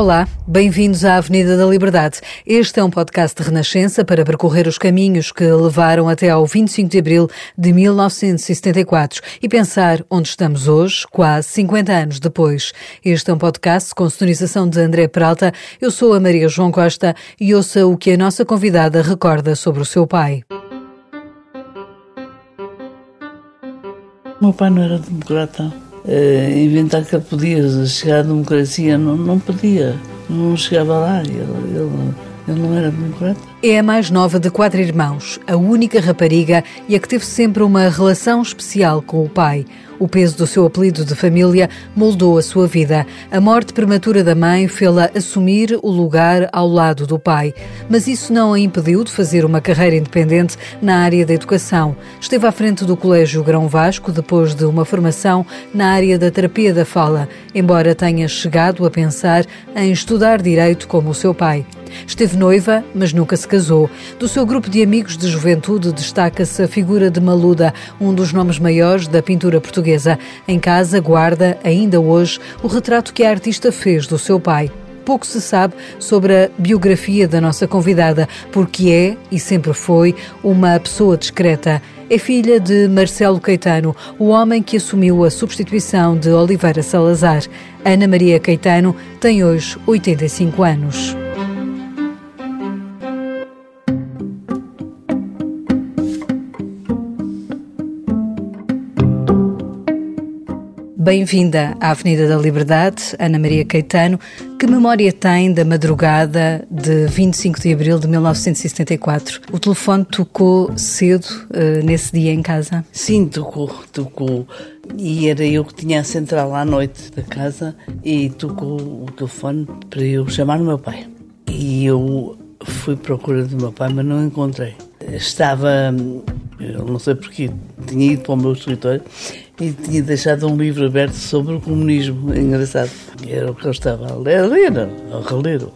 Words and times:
Olá, 0.00 0.26
bem-vindos 0.46 1.04
à 1.04 1.16
Avenida 1.16 1.58
da 1.58 1.66
Liberdade. 1.66 2.22
Este 2.46 2.80
é 2.80 2.82
um 2.82 2.88
podcast 2.88 3.36
de 3.36 3.46
Renascença 3.46 4.02
para 4.02 4.24
percorrer 4.24 4.66
os 4.66 4.78
caminhos 4.78 5.30
que 5.30 5.44
levaram 5.44 6.08
até 6.08 6.30
ao 6.30 6.46
25 6.46 6.88
de 6.88 6.98
abril 6.98 7.28
de 7.56 7.70
1974 7.70 9.20
e 9.42 9.46
pensar 9.46 10.02
onde 10.08 10.30
estamos 10.30 10.68
hoje, 10.68 11.04
quase 11.10 11.48
50 11.48 11.92
anos 11.92 12.18
depois. 12.18 12.72
Este 13.04 13.30
é 13.30 13.34
um 13.34 13.36
podcast 13.36 13.94
com 13.94 14.08
sonorização 14.08 14.66
de 14.66 14.80
André 14.80 15.06
Peralta. 15.06 15.52
Eu 15.78 15.90
sou 15.90 16.14
a 16.14 16.18
Maria 16.18 16.48
João 16.48 16.72
Costa 16.72 17.14
e 17.38 17.54
ouça 17.54 17.86
o 17.86 17.94
que 17.94 18.12
a 18.12 18.16
nossa 18.16 18.42
convidada 18.42 19.02
recorda 19.02 19.54
sobre 19.54 19.82
o 19.82 19.84
seu 19.84 20.06
pai. 20.06 20.42
Meu 24.40 24.54
pai 24.54 24.70
não 24.70 24.82
era 24.82 24.98
democrata. 24.98 25.89
Uh, 26.04 26.58
inventar 26.58 27.04
que 27.04 27.14
ele 27.14 27.24
podia 27.28 27.86
chegar 27.86 28.20
à 28.20 28.22
democracia 28.22 28.96
não, 28.96 29.16
não 29.16 29.38
podia, 29.38 29.94
não 30.30 30.56
chegava 30.56 30.98
lá, 30.98 31.20
ele, 31.20 31.34
ele, 31.34 32.14
ele 32.48 32.60
não 32.60 32.74
era 32.74 32.90
democrata. 32.90 33.40
É 33.62 33.78
a 33.78 33.82
mais 33.82 34.10
nova 34.10 34.40
de 34.40 34.50
quatro 34.50 34.80
irmãos, 34.80 35.38
a 35.46 35.56
única 35.56 36.00
rapariga 36.00 36.64
e 36.88 36.96
a 36.96 36.98
que 36.98 37.08
teve 37.08 37.26
sempre 37.26 37.62
uma 37.62 37.88
relação 37.90 38.40
especial 38.40 39.02
com 39.02 39.22
o 39.22 39.28
pai. 39.28 39.66
O 40.00 40.08
peso 40.08 40.34
do 40.38 40.46
seu 40.46 40.64
apelido 40.64 41.04
de 41.04 41.14
família 41.14 41.68
moldou 41.94 42.38
a 42.38 42.42
sua 42.42 42.66
vida. 42.66 43.06
A 43.30 43.38
morte 43.38 43.74
prematura 43.74 44.24
da 44.24 44.34
mãe 44.34 44.66
fê-la 44.66 45.10
assumir 45.14 45.78
o 45.82 45.90
lugar 45.90 46.48
ao 46.54 46.66
lado 46.66 47.06
do 47.06 47.18
pai. 47.18 47.52
Mas 47.86 48.06
isso 48.06 48.32
não 48.32 48.54
a 48.54 48.58
impediu 48.58 49.04
de 49.04 49.12
fazer 49.12 49.44
uma 49.44 49.60
carreira 49.60 49.94
independente 49.94 50.56
na 50.80 51.00
área 51.00 51.26
da 51.26 51.34
educação. 51.34 51.94
Esteve 52.18 52.46
à 52.46 52.50
frente 52.50 52.82
do 52.82 52.96
Colégio 52.96 53.44
Grão 53.44 53.68
Vasco 53.68 54.10
depois 54.10 54.54
de 54.54 54.64
uma 54.64 54.86
formação 54.86 55.44
na 55.74 55.90
área 55.90 56.18
da 56.18 56.30
terapia 56.30 56.72
da 56.72 56.86
fala, 56.86 57.28
embora 57.54 57.94
tenha 57.94 58.26
chegado 58.26 58.86
a 58.86 58.90
pensar 58.90 59.44
em 59.76 59.92
estudar 59.92 60.40
direito 60.40 60.88
como 60.88 61.10
o 61.10 61.14
seu 61.14 61.34
pai. 61.34 61.66
Esteve 62.06 62.36
noiva, 62.36 62.84
mas 62.94 63.12
nunca 63.12 63.36
se 63.36 63.46
casou. 63.46 63.90
Do 64.16 64.28
seu 64.28 64.46
grupo 64.46 64.70
de 64.70 64.80
amigos 64.80 65.16
de 65.16 65.28
juventude 65.28 65.92
destaca-se 65.92 66.62
a 66.62 66.68
figura 66.68 67.10
de 67.10 67.20
Maluda, 67.20 67.74
um 68.00 68.14
dos 68.14 68.32
nomes 68.32 68.60
maiores 68.60 69.08
da 69.08 69.20
pintura 69.20 69.60
portuguesa. 69.60 69.89
Em 70.46 70.58
casa 70.58 71.00
guarda, 71.00 71.58
ainda 71.64 72.00
hoje, 72.00 72.38
o 72.62 72.66
retrato 72.66 73.12
que 73.12 73.24
a 73.24 73.30
artista 73.30 73.72
fez 73.72 74.06
do 74.06 74.18
seu 74.18 74.38
pai 74.38 74.70
pouco 75.10 75.26
se 75.26 75.40
sabe 75.40 75.74
sobre 75.98 76.32
a 76.44 76.50
biografia 76.56 77.26
da 77.26 77.40
nossa 77.40 77.66
convidada, 77.66 78.28
porque 78.52 78.90
é 78.90 79.16
e 79.34 79.40
sempre 79.40 79.72
foi 79.72 80.14
uma 80.40 80.78
pessoa 80.78 81.16
discreta. 81.16 81.82
É 82.08 82.16
filha 82.16 82.60
de 82.60 82.86
Marcelo 82.86 83.40
Caetano, 83.40 83.96
o 84.20 84.28
homem 84.28 84.62
que 84.62 84.76
assumiu 84.76 85.24
a 85.24 85.30
substituição 85.30 86.16
de 86.16 86.30
Oliveira 86.30 86.82
Salazar. 86.82 87.42
Ana 87.84 88.06
Maria 88.06 88.38
Caetano 88.38 88.94
tem 89.18 89.42
hoje 89.42 89.76
85 89.84 90.62
anos. 90.62 91.16
Bem-vinda 101.10 101.76
à 101.80 101.90
Avenida 101.90 102.28
da 102.28 102.36
Liberdade, 102.36 103.16
Ana 103.18 103.36
Maria 103.36 103.64
Caetano. 103.64 104.16
Que 104.56 104.64
memória 104.64 105.12
tem 105.12 105.52
da 105.52 105.64
madrugada 105.64 106.64
de 106.70 107.08
25 107.08 107.60
de 107.60 107.72
abril 107.72 107.98
de 107.98 108.06
1974? 108.06 109.40
O 109.50 109.58
telefone 109.58 110.04
tocou 110.04 110.70
cedo 110.78 111.26
uh, 111.50 111.84
nesse 111.84 112.12
dia 112.12 112.32
em 112.32 112.40
casa? 112.40 112.84
Sim, 112.92 113.26
tocou, 113.26 113.66
tocou. 113.92 114.46
E 114.96 115.28
era 115.28 115.44
eu 115.44 115.64
que 115.64 115.74
tinha 115.74 115.98
a 115.98 116.04
central 116.04 116.54
à 116.54 116.64
noite 116.64 117.10
da 117.10 117.22
casa 117.22 117.74
e 118.04 118.30
tocou 118.30 118.80
o 118.80 119.06
telefone 119.10 119.66
para 119.90 120.02
eu 120.02 120.28
chamar 120.28 120.60
o 120.60 120.64
meu 120.64 120.78
pai. 120.78 121.08
E 121.48 121.86
eu 121.86 122.38
fui 122.62 122.94
procura 122.94 123.42
do 123.42 123.56
meu 123.56 123.72
pai, 123.72 123.92
mas 123.92 124.06
não 124.06 124.26
encontrei. 124.26 124.76
Estava, 125.10 125.92
eu 126.60 126.84
não 126.84 127.00
sei 127.00 127.16
porquê, 127.16 127.50
tinha 127.84 128.12
ido 128.12 128.22
para 128.22 128.34
o 128.34 128.36
meu 128.36 128.52
escritório 128.52 129.02
e 129.60 129.72
tinha 129.72 130.02
deixado 130.02 130.46
um 130.48 130.56
livro 130.56 130.86
aberto 130.86 131.14
sobre 131.14 131.54
o 131.54 131.60
comunismo. 131.60 132.32
É 132.32 132.38
engraçado. 132.38 132.90
Era 133.28 133.50
o 133.50 133.54
que 133.54 133.66
eu 133.66 133.70
estava 133.70 134.10
a 134.10 134.16
ler, 134.16 134.40
a 134.40 134.46
ler, 134.46 134.72
a 134.78 135.28
reler. 135.28 135.68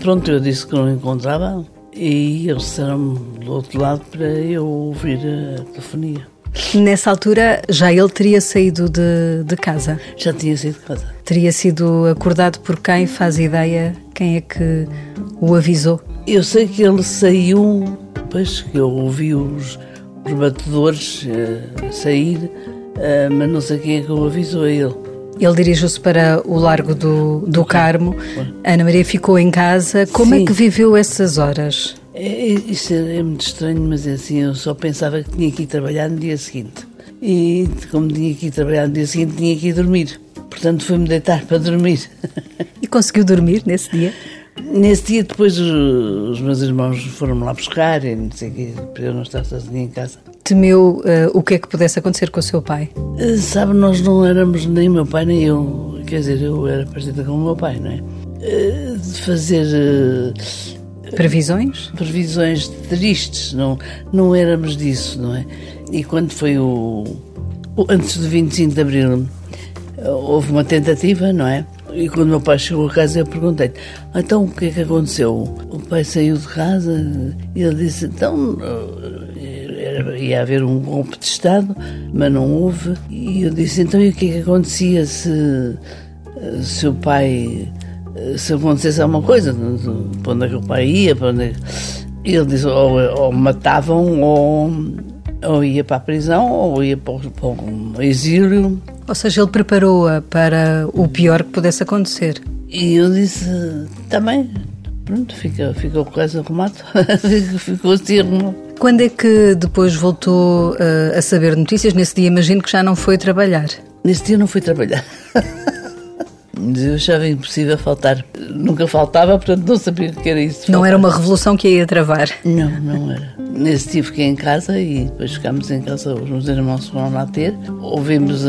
Pronto, 0.00 0.30
eu 0.30 0.38
disse 0.38 0.66
que 0.66 0.74
não 0.74 0.90
encontrava 0.90 1.64
e 1.94 2.48
eles 2.48 2.62
disseram-me 2.62 3.18
do 3.44 3.52
outro 3.52 3.80
lado 3.80 4.02
para 4.10 4.26
eu 4.26 4.66
ouvir 4.66 5.18
a 5.18 5.64
telefonia. 5.64 6.26
Nessa 6.74 7.10
altura 7.10 7.62
já 7.68 7.92
ele 7.92 8.08
teria 8.08 8.40
saído 8.40 8.88
de, 8.88 9.44
de 9.44 9.56
casa? 9.56 10.00
Já 10.16 10.32
tinha 10.32 10.56
saído 10.56 10.78
de 10.78 10.84
casa. 10.84 11.14
Teria 11.24 11.52
sido 11.52 12.06
acordado 12.06 12.60
por 12.60 12.78
quem? 12.78 13.06
Faz 13.06 13.38
ideia 13.38 13.94
quem 14.14 14.36
é 14.36 14.40
que 14.40 14.86
o 15.40 15.54
avisou? 15.54 16.00
Eu 16.26 16.42
sei 16.42 16.66
que 16.66 16.82
ele 16.82 17.02
saiu, 17.02 17.98
depois 18.14 18.62
que 18.62 18.76
eu 18.76 18.90
ouvi 18.90 19.34
os, 19.34 19.78
os 20.32 20.38
batedores 20.38 21.24
uh, 21.24 21.92
sair, 21.92 22.36
uh, 22.36 23.32
mas 23.32 23.48
não 23.48 23.60
sei 23.60 23.78
quem 23.78 23.96
é 23.98 24.02
que 24.02 24.12
o 24.12 24.26
avisou 24.26 24.64
a 24.64 24.70
ele. 24.70 24.94
Ele 25.40 25.54
dirigiu-se 25.54 26.00
para 26.00 26.42
o 26.44 26.58
Largo 26.58 26.94
do, 26.94 27.40
do 27.46 27.64
Carmo. 27.64 28.16
Ana 28.64 28.84
Maria 28.84 29.04
ficou 29.04 29.38
em 29.38 29.50
casa. 29.50 30.06
Como 30.08 30.34
Sim. 30.34 30.42
é 30.42 30.46
que 30.46 30.52
viveu 30.52 30.96
essas 30.96 31.38
horas? 31.38 31.94
É, 32.12 32.26
isso 32.26 32.92
é, 32.92 33.18
é 33.18 33.22
muito 33.22 33.42
estranho, 33.42 33.80
mas 33.82 34.04
é 34.04 34.12
assim, 34.14 34.38
eu 34.38 34.54
só 34.54 34.74
pensava 34.74 35.22
que 35.22 35.30
tinha 35.30 35.50
que 35.52 35.62
ir 35.62 35.66
trabalhar 35.66 36.10
no 36.10 36.18
dia 36.18 36.36
seguinte. 36.36 36.86
E 37.22 37.68
como 37.90 38.08
tinha 38.08 38.34
que 38.34 38.46
ir 38.46 38.50
trabalhar 38.50 38.88
no 38.88 38.94
dia 38.94 39.06
seguinte, 39.06 39.36
tinha 39.36 39.56
que 39.56 39.68
ir 39.68 39.74
dormir. 39.74 40.20
Portanto, 40.50 40.84
fui-me 40.84 41.06
deitar 41.06 41.44
para 41.44 41.58
dormir. 41.58 42.00
E 42.80 42.86
conseguiu 42.86 43.24
dormir 43.24 43.64
nesse 43.66 43.90
dia? 43.90 44.14
Nesse 44.62 45.04
dia, 45.04 45.24
depois, 45.24 45.58
os, 45.58 46.40
meus 46.40 46.60
irmãos 46.62 47.02
foram-me 47.04 47.44
lá 47.44 47.54
buscar, 47.54 48.04
e 48.04 48.14
não 48.14 48.30
sei 48.30 48.48
o 48.48 48.52
quê, 48.52 48.72
para 48.94 49.04
eu 49.04 49.14
não 49.14 49.22
estar 49.22 49.44
sozinha 49.44 49.82
em 49.82 49.88
casa. 49.88 50.18
Temeu 50.44 51.02
uh, 51.04 51.30
o 51.34 51.42
que 51.42 51.54
é 51.54 51.58
que 51.58 51.68
pudesse 51.68 51.98
acontecer 51.98 52.30
com 52.30 52.40
o 52.40 52.42
seu 52.42 52.62
pai? 52.62 52.90
Uh, 52.96 53.36
sabe, 53.38 53.74
nós 53.74 54.00
não 54.00 54.24
éramos 54.24 54.66
nem 54.66 54.88
meu 54.88 55.06
pai 55.06 55.24
nem 55.24 55.44
eu. 55.44 56.00
Quer 56.06 56.20
dizer, 56.20 56.42
eu 56.42 56.66
era 56.66 56.86
parecida 56.86 57.22
com 57.22 57.32
o 57.32 57.44
meu 57.44 57.56
pai, 57.56 57.78
não 57.78 57.90
é? 57.90 58.02
Uh, 58.02 58.98
de 58.98 59.22
fazer 59.22 60.34
Previsões? 61.14 61.90
previsões 61.96 62.68
tristes, 62.88 63.52
não, 63.52 63.78
não 64.12 64.34
éramos 64.34 64.76
disso, 64.76 65.20
não 65.20 65.34
é? 65.34 65.44
E 65.90 66.04
quando 66.04 66.30
foi 66.32 66.58
o, 66.58 67.04
o 67.76 67.86
antes 67.88 68.18
do 68.18 68.28
25 68.28 68.74
de 68.74 68.80
Abril, 68.80 69.26
houve 70.04 70.50
uma 70.50 70.64
tentativa, 70.64 71.32
não 71.32 71.46
é? 71.46 71.64
E 71.98 72.08
quando 72.08 72.28
meu 72.28 72.40
pai 72.40 72.56
chegou 72.60 72.86
a 72.86 72.90
casa, 72.92 73.18
eu 73.18 73.26
perguntei-lhe: 73.26 73.74
então 74.14 74.44
o 74.44 74.48
que 74.48 74.66
é 74.66 74.70
que 74.70 74.82
aconteceu? 74.82 75.34
O 75.68 75.80
pai 75.80 76.04
saiu 76.04 76.36
de 76.36 76.46
casa 76.46 77.34
e 77.56 77.62
ele 77.62 77.74
disse: 77.74 78.06
então 78.06 78.56
era, 79.76 80.16
ia 80.16 80.42
haver 80.42 80.62
um 80.62 80.78
golpe 80.78 81.18
de 81.18 81.24
Estado, 81.24 81.76
mas 82.14 82.32
não 82.32 82.48
houve. 82.52 82.94
E 83.10 83.42
eu 83.42 83.50
disse: 83.50 83.82
então 83.82 84.00
e 84.00 84.10
o 84.10 84.12
que 84.12 84.30
é 84.30 84.32
que 84.34 84.38
acontecia 84.38 85.04
se, 85.04 85.76
se 86.62 86.86
o 86.86 86.94
pai 86.94 87.68
se 88.36 88.54
acontecesse 88.54 89.02
alguma 89.02 89.22
coisa, 89.22 89.52
para 90.22 90.32
onde 90.32 90.46
é 90.46 90.48
que 90.48 90.54
o 90.54 90.62
pai 90.62 90.86
ia, 90.86 91.16
para 91.16 91.30
onde 91.30 91.42
é... 91.42 91.52
ele 92.24 92.46
disse, 92.46 92.66
ou, 92.66 92.98
ou 93.18 93.32
matavam, 93.32 94.20
ou, 94.20 94.70
ou 95.44 95.64
ia 95.64 95.82
para 95.82 95.96
a 95.96 96.00
prisão, 96.00 96.48
ou 96.48 96.82
ia 96.82 96.96
para 96.96 97.18
para 97.92 98.04
exílio. 98.04 98.80
Ou 99.08 99.14
seja, 99.14 99.40
ele 99.40 99.50
preparou-a 99.50 100.20
para 100.20 100.86
o 100.92 101.08
pior 101.08 101.42
que 101.42 101.50
pudesse 101.50 101.82
acontecer. 101.82 102.42
E 102.68 102.96
eu 102.96 103.10
disse, 103.10 103.46
também, 104.10 104.50
pronto, 105.04 105.34
fica, 105.34 105.72
ficou 105.74 106.04
quase 106.04 106.38
arrumado, 106.38 106.74
ficou 107.58 107.92
assim 107.92 108.20
arrumado. 108.20 108.54
Quando 108.78 109.00
é 109.00 109.08
que 109.08 109.54
depois 109.54 109.94
voltou 109.94 110.72
uh, 110.74 111.16
a 111.16 111.22
saber 111.22 111.56
notícias? 111.56 111.94
Nesse 111.94 112.14
dia 112.16 112.26
imagino 112.26 112.62
que 112.62 112.70
já 112.70 112.82
não 112.82 112.94
foi 112.94 113.16
trabalhar. 113.16 113.68
Nesse 114.04 114.24
dia 114.24 114.38
não 114.38 114.46
fui 114.46 114.60
trabalhar. 114.60 115.04
Mas 116.58 116.82
eu 116.82 116.94
achava 116.94 117.28
impossível 117.28 117.78
faltar. 117.78 118.24
Nunca 118.50 118.86
faltava, 118.86 119.38
portanto 119.38 119.66
não 119.66 119.76
sabia 119.76 120.10
o 120.10 120.14
que 120.14 120.28
era 120.28 120.40
isso. 120.40 120.70
Não 120.70 120.84
era 120.84 120.96
uma 120.96 121.14
revolução 121.14 121.56
que 121.56 121.68
ia 121.68 121.86
travar. 121.86 122.28
Não, 122.44 122.70
não 122.80 123.12
era. 123.12 123.34
Nesse 123.38 123.92
dia 123.92 124.04
fiquei 124.04 124.24
em 124.26 124.34
casa 124.34 124.78
e 124.78 125.04
depois 125.04 125.34
ficámos 125.34 125.70
em 125.70 125.80
casa, 125.80 126.14
os 126.14 126.28
meus 126.28 126.48
irmãos 126.48 126.88
foram 126.88 127.12
lá 127.12 127.26
ter. 127.26 127.54
Ouvimos 127.80 128.44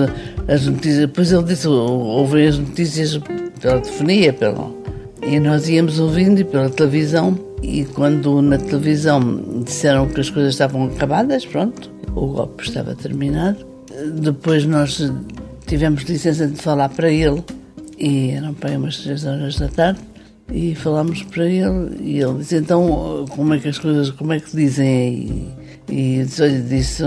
as 0.48 0.66
notícias, 0.66 1.00
depois 1.00 1.32
ele 1.32 1.44
disse, 1.44 1.68
ouvem 1.68 2.48
as 2.48 2.58
notícias 2.58 3.18
pela 3.60 3.80
telefonia, 3.80 4.34
pela... 4.34 4.72
e 5.22 5.40
nós 5.40 5.70
íamos 5.70 6.00
ouvindo 6.00 6.44
pela 6.46 6.70
televisão. 6.70 7.38
E 7.62 7.86
quando 7.86 8.42
na 8.42 8.58
televisão 8.58 9.64
disseram 9.64 10.08
que 10.08 10.22
as 10.22 10.30
coisas 10.30 10.54
estavam 10.54 10.86
acabadas, 10.86 11.46
pronto, 11.46 11.92
o 12.16 12.28
golpe 12.28 12.64
estava 12.64 12.96
terminado. 12.96 13.66
Depois 14.22 14.66
nós 14.66 15.12
tivemos 15.66 16.04
licença 16.04 16.48
de 16.48 16.56
falar 16.56 16.90
para 16.90 17.12
ele 17.12 17.44
e 18.00 18.32
eram 18.32 18.54
para 18.54 18.70
aí 18.70 18.78
umas 18.78 18.98
três 18.98 19.26
horas 19.26 19.58
da 19.58 19.68
tarde 19.68 20.00
e 20.52 20.74
falámos 20.76 21.22
para 21.24 21.46
ele 21.46 21.98
e 22.02 22.20
ele 22.20 22.40
disse 22.40 22.56
então 22.56 23.26
como 23.30 23.54
é 23.54 23.60
que 23.60 23.68
as 23.68 23.78
coisas 23.78 24.10
como 24.12 24.34
é 24.34 24.40
que 24.40 24.56
dizem 24.56 25.54
e, 25.88 26.20
e 26.20 26.24
disse, 26.24 26.62
disse 26.62 27.04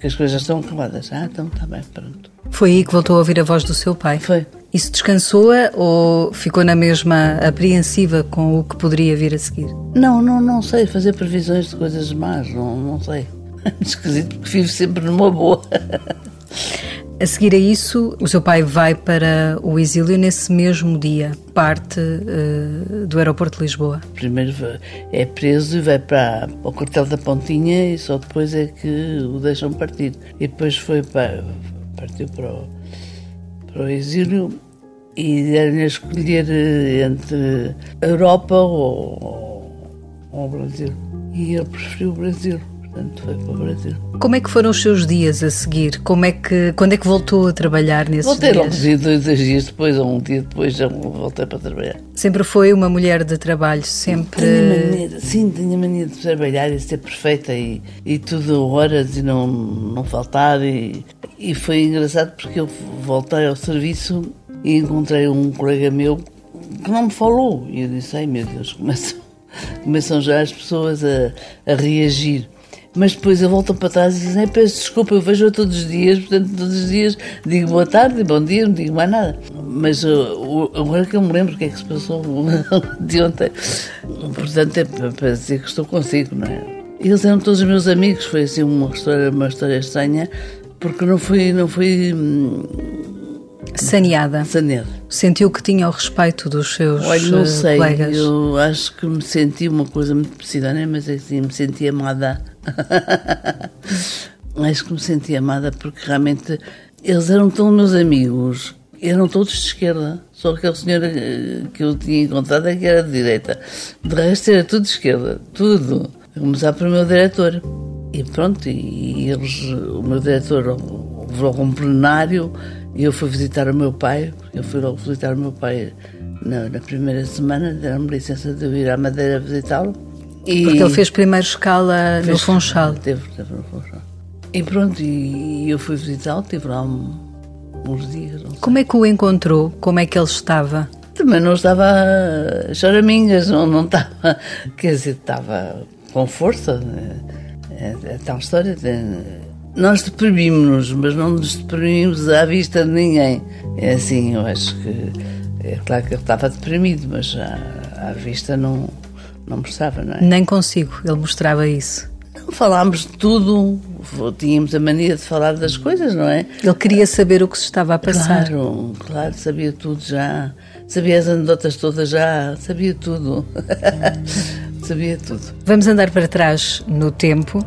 que 0.00 0.06
as 0.06 0.14
coisas 0.14 0.32
já 0.32 0.38
estão 0.38 0.58
acabadas. 0.60 1.10
Ah 1.12 1.24
então 1.24 1.46
está 1.46 1.66
bem 1.66 1.82
pronto. 1.92 2.30
Foi 2.50 2.70
aí 2.70 2.84
que 2.84 2.92
voltou 2.92 3.16
a 3.16 3.18
ouvir 3.20 3.40
a 3.40 3.42
voz 3.42 3.64
do 3.64 3.74
seu 3.74 3.94
pai? 3.94 4.18
Foi. 4.18 4.46
Isso 4.72 4.90
descansou-a 4.90 5.70
ou 5.74 6.32
ficou 6.32 6.64
na 6.64 6.74
mesma 6.74 7.38
apreensiva 7.46 8.24
com 8.24 8.58
o 8.58 8.64
que 8.64 8.76
poderia 8.76 9.16
vir 9.16 9.34
a 9.34 9.38
seguir? 9.38 9.68
Não 9.94 10.20
não 10.20 10.40
não 10.40 10.60
sei 10.60 10.86
fazer 10.86 11.14
previsões 11.14 11.70
de 11.70 11.76
coisas 11.76 12.12
más 12.12 12.52
não 12.52 12.76
não 12.76 13.00
sei. 13.00 13.26
Esquisito 13.80 14.36
porque 14.36 14.50
vivo 14.50 14.68
sempre 14.68 15.04
numa 15.04 15.30
boa 15.30 15.62
A 17.20 17.26
seguir 17.26 17.54
a 17.54 17.58
isso, 17.58 18.16
o 18.20 18.26
seu 18.26 18.42
pai 18.42 18.60
vai 18.62 18.92
para 18.92 19.56
o 19.62 19.78
exílio 19.78 20.18
nesse 20.18 20.50
mesmo 20.52 20.98
dia, 20.98 21.30
parte 21.54 22.00
uh, 22.00 23.06
do 23.06 23.18
aeroporto 23.18 23.58
de 23.58 23.64
Lisboa. 23.64 24.00
Primeiro 24.14 24.52
é 25.12 25.24
preso 25.24 25.78
e 25.78 25.80
vai 25.80 26.00
para 26.00 26.48
o 26.64 26.72
quartel 26.72 27.06
da 27.06 27.16
Pontinha 27.16 27.94
e 27.94 27.98
só 27.98 28.18
depois 28.18 28.52
é 28.52 28.66
que 28.66 29.18
o 29.22 29.38
deixam 29.38 29.72
partir. 29.72 30.12
E 30.40 30.48
depois 30.48 30.76
foi 30.76 31.04
para, 31.04 31.44
partiu 31.96 32.26
para 32.34 32.52
o, 32.52 32.68
para 33.72 33.82
o 33.84 33.88
exílio 33.88 34.50
e 35.16 35.44
deram-lhe 35.44 35.82
a 35.82 35.86
escolher 35.86 36.46
eh, 36.50 37.06
entre 37.06 37.76
Europa 38.02 38.56
ou, 38.56 39.70
ou 40.32 40.46
o 40.46 40.48
Brasil. 40.48 40.92
E 41.32 41.54
ele 41.54 41.64
preferiu 41.64 42.10
o 42.10 42.14
Brasil 42.14 42.60
portanto 42.94 43.22
foi 43.22 43.34
para 43.34 43.52
o 43.52 43.56
Brasil. 43.56 43.96
Como 44.20 44.36
é 44.36 44.40
que 44.40 44.48
foram 44.48 44.70
os 44.70 44.80
seus 44.80 45.06
dias 45.06 45.42
a 45.42 45.50
seguir? 45.50 46.00
Como 46.00 46.24
é 46.24 46.32
que, 46.32 46.72
quando 46.76 46.92
é 46.92 46.96
que 46.96 47.06
voltou 47.06 47.48
a 47.48 47.52
trabalhar 47.52 48.08
nesses 48.08 48.26
voltei 48.26 48.52
dias? 48.52 48.64
Voltei 48.64 48.90
logo 48.92 49.02
dois, 49.02 49.24
dois 49.24 49.38
dias 49.38 49.64
depois, 49.66 49.98
ou 49.98 50.16
um 50.16 50.20
dia 50.20 50.42
depois, 50.42 50.76
já 50.76 50.86
voltei 50.88 51.44
para 51.44 51.58
trabalhar. 51.58 51.96
Sempre 52.14 52.44
foi 52.44 52.72
uma 52.72 52.88
mulher 52.88 53.24
de 53.24 53.36
trabalho, 53.36 53.82
sempre... 53.82 54.40
Tinha 54.40 54.86
maneira, 54.86 55.20
sim, 55.20 55.50
tinha 55.50 55.76
mania 55.76 56.06
de 56.06 56.16
trabalhar 56.16 56.70
e 56.70 56.78
ser 56.78 56.98
perfeita 56.98 57.52
e, 57.52 57.82
e 58.04 58.18
tudo 58.18 58.66
horas 58.68 59.16
e 59.16 59.22
não, 59.22 59.46
não 59.46 60.04
faltar 60.04 60.62
e, 60.62 61.04
e 61.38 61.54
foi 61.54 61.82
engraçado 61.82 62.32
porque 62.36 62.60
eu 62.60 62.68
voltei 63.02 63.46
ao 63.46 63.56
serviço 63.56 64.32
e 64.62 64.76
encontrei 64.76 65.26
um 65.28 65.50
colega 65.50 65.90
meu 65.90 66.18
que 66.82 66.90
não 66.90 67.04
me 67.04 67.10
falou 67.10 67.66
e 67.68 67.82
eu 67.82 67.88
disse, 67.88 68.16
ai 68.16 68.26
meu 68.26 68.46
Deus, 68.46 68.72
começam, 68.74 69.18
começam 69.82 70.20
já 70.20 70.40
as 70.40 70.52
pessoas 70.52 71.02
a, 71.04 71.32
a 71.66 71.74
reagir 71.74 72.48
mas 72.96 73.14
depois 73.14 73.42
eu 73.42 73.48
volto 73.48 73.74
para 73.74 73.90
trás 73.90 74.16
e 74.16 74.20
dizem, 74.20 74.46
peço 74.46 74.76
desculpa, 74.76 75.14
eu 75.14 75.20
vejo-a 75.20 75.50
todos 75.50 75.76
os 75.76 75.88
dias, 75.88 76.18
portanto, 76.20 76.50
todos 76.56 76.74
os 76.84 76.88
dias 76.90 77.18
digo 77.44 77.68
boa 77.68 77.86
tarde, 77.86 78.22
bom 78.22 78.42
dia, 78.42 78.66
não 78.66 78.72
digo 78.72 78.94
mais 78.94 79.10
nada. 79.10 79.38
Mas 79.66 80.04
uh, 80.04 80.70
agora 80.74 81.04
que 81.04 81.16
eu 81.16 81.22
me 81.22 81.32
lembro 81.32 81.54
o 81.54 81.58
que 81.58 81.64
é 81.64 81.68
que 81.68 81.78
se 81.78 81.84
passou 81.84 82.22
de 83.00 83.22
ontem, 83.22 83.50
portanto, 84.34 84.76
é 84.78 84.84
para 85.10 85.30
dizer 85.32 85.60
que 85.60 85.68
estou 85.68 85.84
consigo, 85.84 86.36
não 86.36 86.46
é? 86.46 86.84
Eles 87.00 87.24
eram 87.24 87.38
todos 87.38 87.62
meus 87.62 87.88
amigos, 87.88 88.24
foi 88.24 88.44
assim 88.44 88.62
uma 88.62 88.90
história, 88.90 89.30
uma 89.30 89.48
história 89.48 89.76
estranha, 89.76 90.30
porque 90.78 91.04
não 91.04 91.18
fui, 91.18 91.52
não 91.52 91.66
fui 91.66 92.14
hum, 92.14 92.62
saneada. 93.74 94.44
Saneada. 94.44 94.88
Sentiu 95.08 95.50
que 95.50 95.62
tinha 95.62 95.88
o 95.88 95.90
respeito 95.90 96.48
dos 96.48 96.74
seus 96.74 97.04
Olha, 97.04 97.28
não 97.28 97.42
uh, 97.42 97.46
sei, 97.46 97.76
colegas? 97.76 98.16
Eu 98.16 98.56
acho 98.56 98.96
que 98.96 99.06
me 99.06 99.22
senti 99.22 99.68
uma 99.68 99.84
coisa 99.84 100.14
muito 100.14 100.30
parecida, 100.36 100.72
né? 100.72 100.86
mas 100.86 101.08
assim, 101.08 101.40
me 101.40 101.52
senti 101.52 101.88
amada. 101.88 102.42
acho 104.62 104.84
que 104.84 104.92
me 104.92 105.00
senti 105.00 105.36
amada 105.36 105.70
porque 105.72 106.06
realmente 106.06 106.58
eles 107.02 107.30
eram 107.30 107.50
tão 107.50 107.70
meus 107.70 107.92
amigos, 107.92 108.74
eram 109.00 109.28
todos 109.28 109.52
de 109.52 109.58
esquerda. 109.58 110.22
Só 110.32 110.54
aquele 110.54 110.74
senhor 110.74 111.02
eh, 111.04 111.62
que 111.72 111.82
eu 111.82 111.94
tinha 111.96 112.24
encontrado 112.24 112.66
é 112.68 112.76
que 112.76 112.86
era 112.86 113.02
de 113.02 113.12
direita. 113.12 113.60
De 114.02 114.14
resto 114.14 114.50
era 114.50 114.64
tudo 114.64 114.82
de 114.82 114.88
esquerda, 114.88 115.40
tudo. 115.52 116.10
A 116.34 116.40
começar 116.40 116.72
pelo 116.72 116.90
meu 116.90 117.04
diretor. 117.04 117.62
E 118.12 118.22
pronto, 118.22 118.68
e 118.68 119.28
eles, 119.30 119.62
o 119.62 120.02
meu 120.02 120.20
diretor 120.20 120.76
levou 121.28 121.60
um 121.60 121.72
plenário 121.72 122.52
e 122.94 123.02
eu 123.02 123.12
fui 123.12 123.28
visitar 123.28 123.68
o 123.68 123.74
meu 123.74 123.92
pai, 123.92 124.32
eu 124.52 124.62
fui 124.62 124.80
logo 124.80 124.96
visitar 124.96 125.34
o 125.34 125.36
meu 125.36 125.50
pai 125.50 125.92
na, 126.42 126.68
na 126.68 126.78
primeira 126.78 127.26
semana, 127.26 127.74
deram-me 127.74 128.10
licença 128.10 128.54
de 128.54 128.64
eu 128.64 128.76
ir 128.76 128.88
à 128.88 128.96
Madeira 128.96 129.40
visitá-lo. 129.40 129.92
E 130.46 130.64
Porque 130.64 130.82
ele 130.82 130.90
fez 130.90 131.10
primeiro 131.10 131.46
escala 131.46 132.20
fez, 132.22 132.28
no 132.28 132.38
Funchal. 132.38 132.94
Teve, 132.94 133.28
teve 133.30 133.54
no 133.54 133.62
Funchal. 133.64 134.02
E 134.52 134.62
pronto, 134.62 135.00
e, 135.00 135.70
eu 135.70 135.78
fui 135.78 135.96
visitá-lo, 135.96 136.44
tive 136.48 136.68
lá 136.68 136.82
um, 136.82 137.12
uns 137.88 138.10
dias. 138.12 138.42
Como 138.60 138.78
é 138.78 138.84
que 138.84 138.96
o 138.96 139.04
encontrou? 139.04 139.70
Como 139.80 139.98
é 139.98 140.06
que 140.06 140.18
ele 140.18 140.26
estava? 140.26 140.88
Também 141.14 141.40
não 141.40 141.54
estava 141.54 141.86
choramingas, 142.74 143.48
não, 143.48 143.66
não 143.66 143.84
estava, 143.84 144.38
quer 144.76 144.92
dizer, 144.92 145.12
estava 145.12 145.84
com 146.12 146.26
força. 146.26 146.80
É, 147.70 147.94
é 148.04 148.18
tal 148.24 148.38
história. 148.38 148.76
De, 148.76 149.44
nós 149.74 150.02
deprimimos-nos, 150.02 150.92
mas 150.92 151.16
não 151.16 151.30
nos 151.30 151.56
deprimimos 151.56 152.28
à 152.28 152.44
vista 152.44 152.84
de 152.84 152.90
ninguém. 152.90 153.42
É 153.76 153.94
assim, 153.94 154.34
eu 154.34 154.46
acho 154.46 154.74
que. 154.76 155.34
É 155.64 155.80
claro 155.86 156.04
que 156.04 156.14
ele 156.14 156.20
estava 156.20 156.48
deprimido, 156.50 157.08
mas 157.10 157.34
à, 157.36 158.10
à 158.10 158.12
vista 158.12 158.56
não, 158.56 158.88
não 159.46 159.58
mostrava, 159.58 160.02
não 160.02 160.14
é? 160.14 160.20
Nem 160.20 160.44
consigo, 160.44 160.92
ele 161.04 161.16
mostrava 161.16 161.66
isso. 161.66 162.12
Falámos 162.52 163.00
de 163.00 163.08
tudo, 163.18 163.78
tínhamos 164.36 164.74
a 164.74 164.80
mania 164.80 165.16
de 165.16 165.22
falar 165.22 165.54
das 165.54 165.76
coisas, 165.76 166.14
não 166.14 166.28
é? 166.28 166.46
Ele 166.62 166.74
queria 166.74 167.06
saber 167.06 167.42
o 167.42 167.48
que 167.48 167.56
se 167.56 167.64
estava 167.64 167.94
a 167.94 167.98
passar. 167.98 168.48
Claro, 168.48 168.92
claro, 168.98 169.34
sabia 169.34 169.72
tudo 169.72 170.00
já. 170.00 170.52
Sabia 170.86 171.18
as 171.18 171.26
anedotas 171.26 171.76
todas 171.76 172.10
já, 172.10 172.54
sabia 172.58 172.94
tudo. 172.94 173.44
sabia 174.84 175.16
tudo. 175.16 175.40
Vamos 175.64 175.86
andar 175.86 176.10
para 176.10 176.28
trás 176.28 176.82
no 176.86 177.10
tempo. 177.10 177.64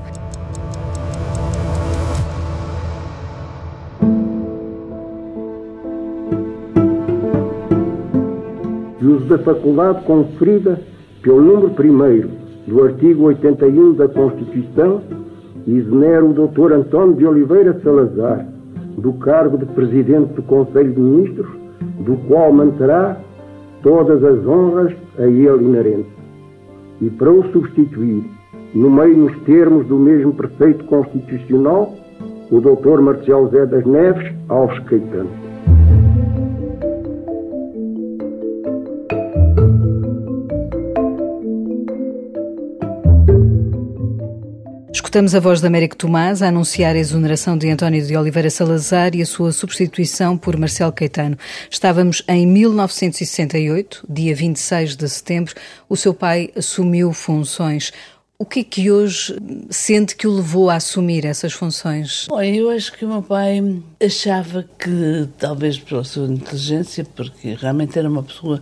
uso 9.08 9.26
da 9.26 9.40
faculdade 9.40 10.04
conferida 10.04 10.80
pelo 11.22 11.42
número 11.42 11.68
1 11.68 12.72
do 12.72 12.84
artigo 12.84 13.24
81 13.26 13.94
da 13.94 14.08
Constituição, 14.08 15.02
exonera 15.68 16.24
o 16.24 16.34
Dr. 16.34 16.74
António 16.74 17.16
de 17.16 17.26
Oliveira 17.26 17.80
Salazar 17.84 18.46
do 18.98 19.14
cargo 19.14 19.58
de 19.58 19.66
Presidente 19.66 20.34
do 20.34 20.42
Conselho 20.44 20.92
de 20.92 21.00
Ministros, 21.00 21.50
do 22.00 22.18
qual 22.28 22.52
manterá 22.52 23.18
todas 23.84 24.24
as 24.24 24.46
honras 24.46 24.94
a 25.20 25.24
ele 25.24 25.64
inerentes. 25.64 26.12
E 27.00 27.10
para 27.12 27.32
o 27.32 27.44
substituir, 27.52 28.26
no 28.74 28.90
meio 28.90 29.18
nos 29.18 29.38
termos 29.42 29.86
do 29.88 29.98
mesmo 29.98 30.34
preceito 30.34 30.84
constitucional, 30.86 31.94
o 32.50 32.60
Dr. 32.60 33.02
Marcelo 33.02 33.50
Zé 33.50 33.66
das 33.66 33.86
Neves 33.86 34.34
Alves 34.50 34.80
Caetano. 34.86 35.30
Escutamos 45.18 45.34
a 45.34 45.40
voz 45.40 45.62
de 45.62 45.66
Américo 45.66 45.96
Tomás 45.96 46.44
a 46.44 46.50
anunciar 46.50 46.96
a 46.96 47.00
exoneração 47.00 47.58
de 47.58 47.68
António 47.68 48.06
de 48.06 48.16
Oliveira 48.16 48.52
Salazar 48.52 49.16
e 49.16 49.22
a 49.24 49.26
sua 49.26 49.52
substituição 49.52 50.38
por 50.38 50.56
Marcelo 50.56 50.92
Caetano. 50.92 51.36
Estávamos 51.72 52.22
em 52.28 52.46
1968, 52.46 54.06
dia 54.08 54.36
26 54.36 54.96
de 54.96 55.10
setembro, 55.10 55.56
o 55.90 55.98
seu 55.98 56.14
pai 56.14 56.52
assumiu 56.56 57.12
funções. 57.14 57.92
O 58.38 58.46
que 58.46 58.60
é 58.60 58.64
que 58.64 58.92
hoje 58.92 59.36
sente 59.72 60.16
que 60.16 60.28
o 60.28 60.36
levou 60.36 60.70
a 60.70 60.76
assumir 60.76 61.26
essas 61.26 61.52
funções? 61.52 62.28
Bom, 62.30 62.40
eu 62.40 62.70
acho 62.70 62.94
que 62.94 63.04
o 63.04 63.08
meu 63.08 63.24
pai 63.24 63.82
achava 64.00 64.70
que, 64.78 65.28
talvez 65.40 65.80
pela 65.80 66.04
sua 66.04 66.28
inteligência, 66.28 67.04
porque 67.04 67.58
realmente 67.60 67.98
era 67.98 68.08
uma 68.08 68.22
pessoa 68.22 68.62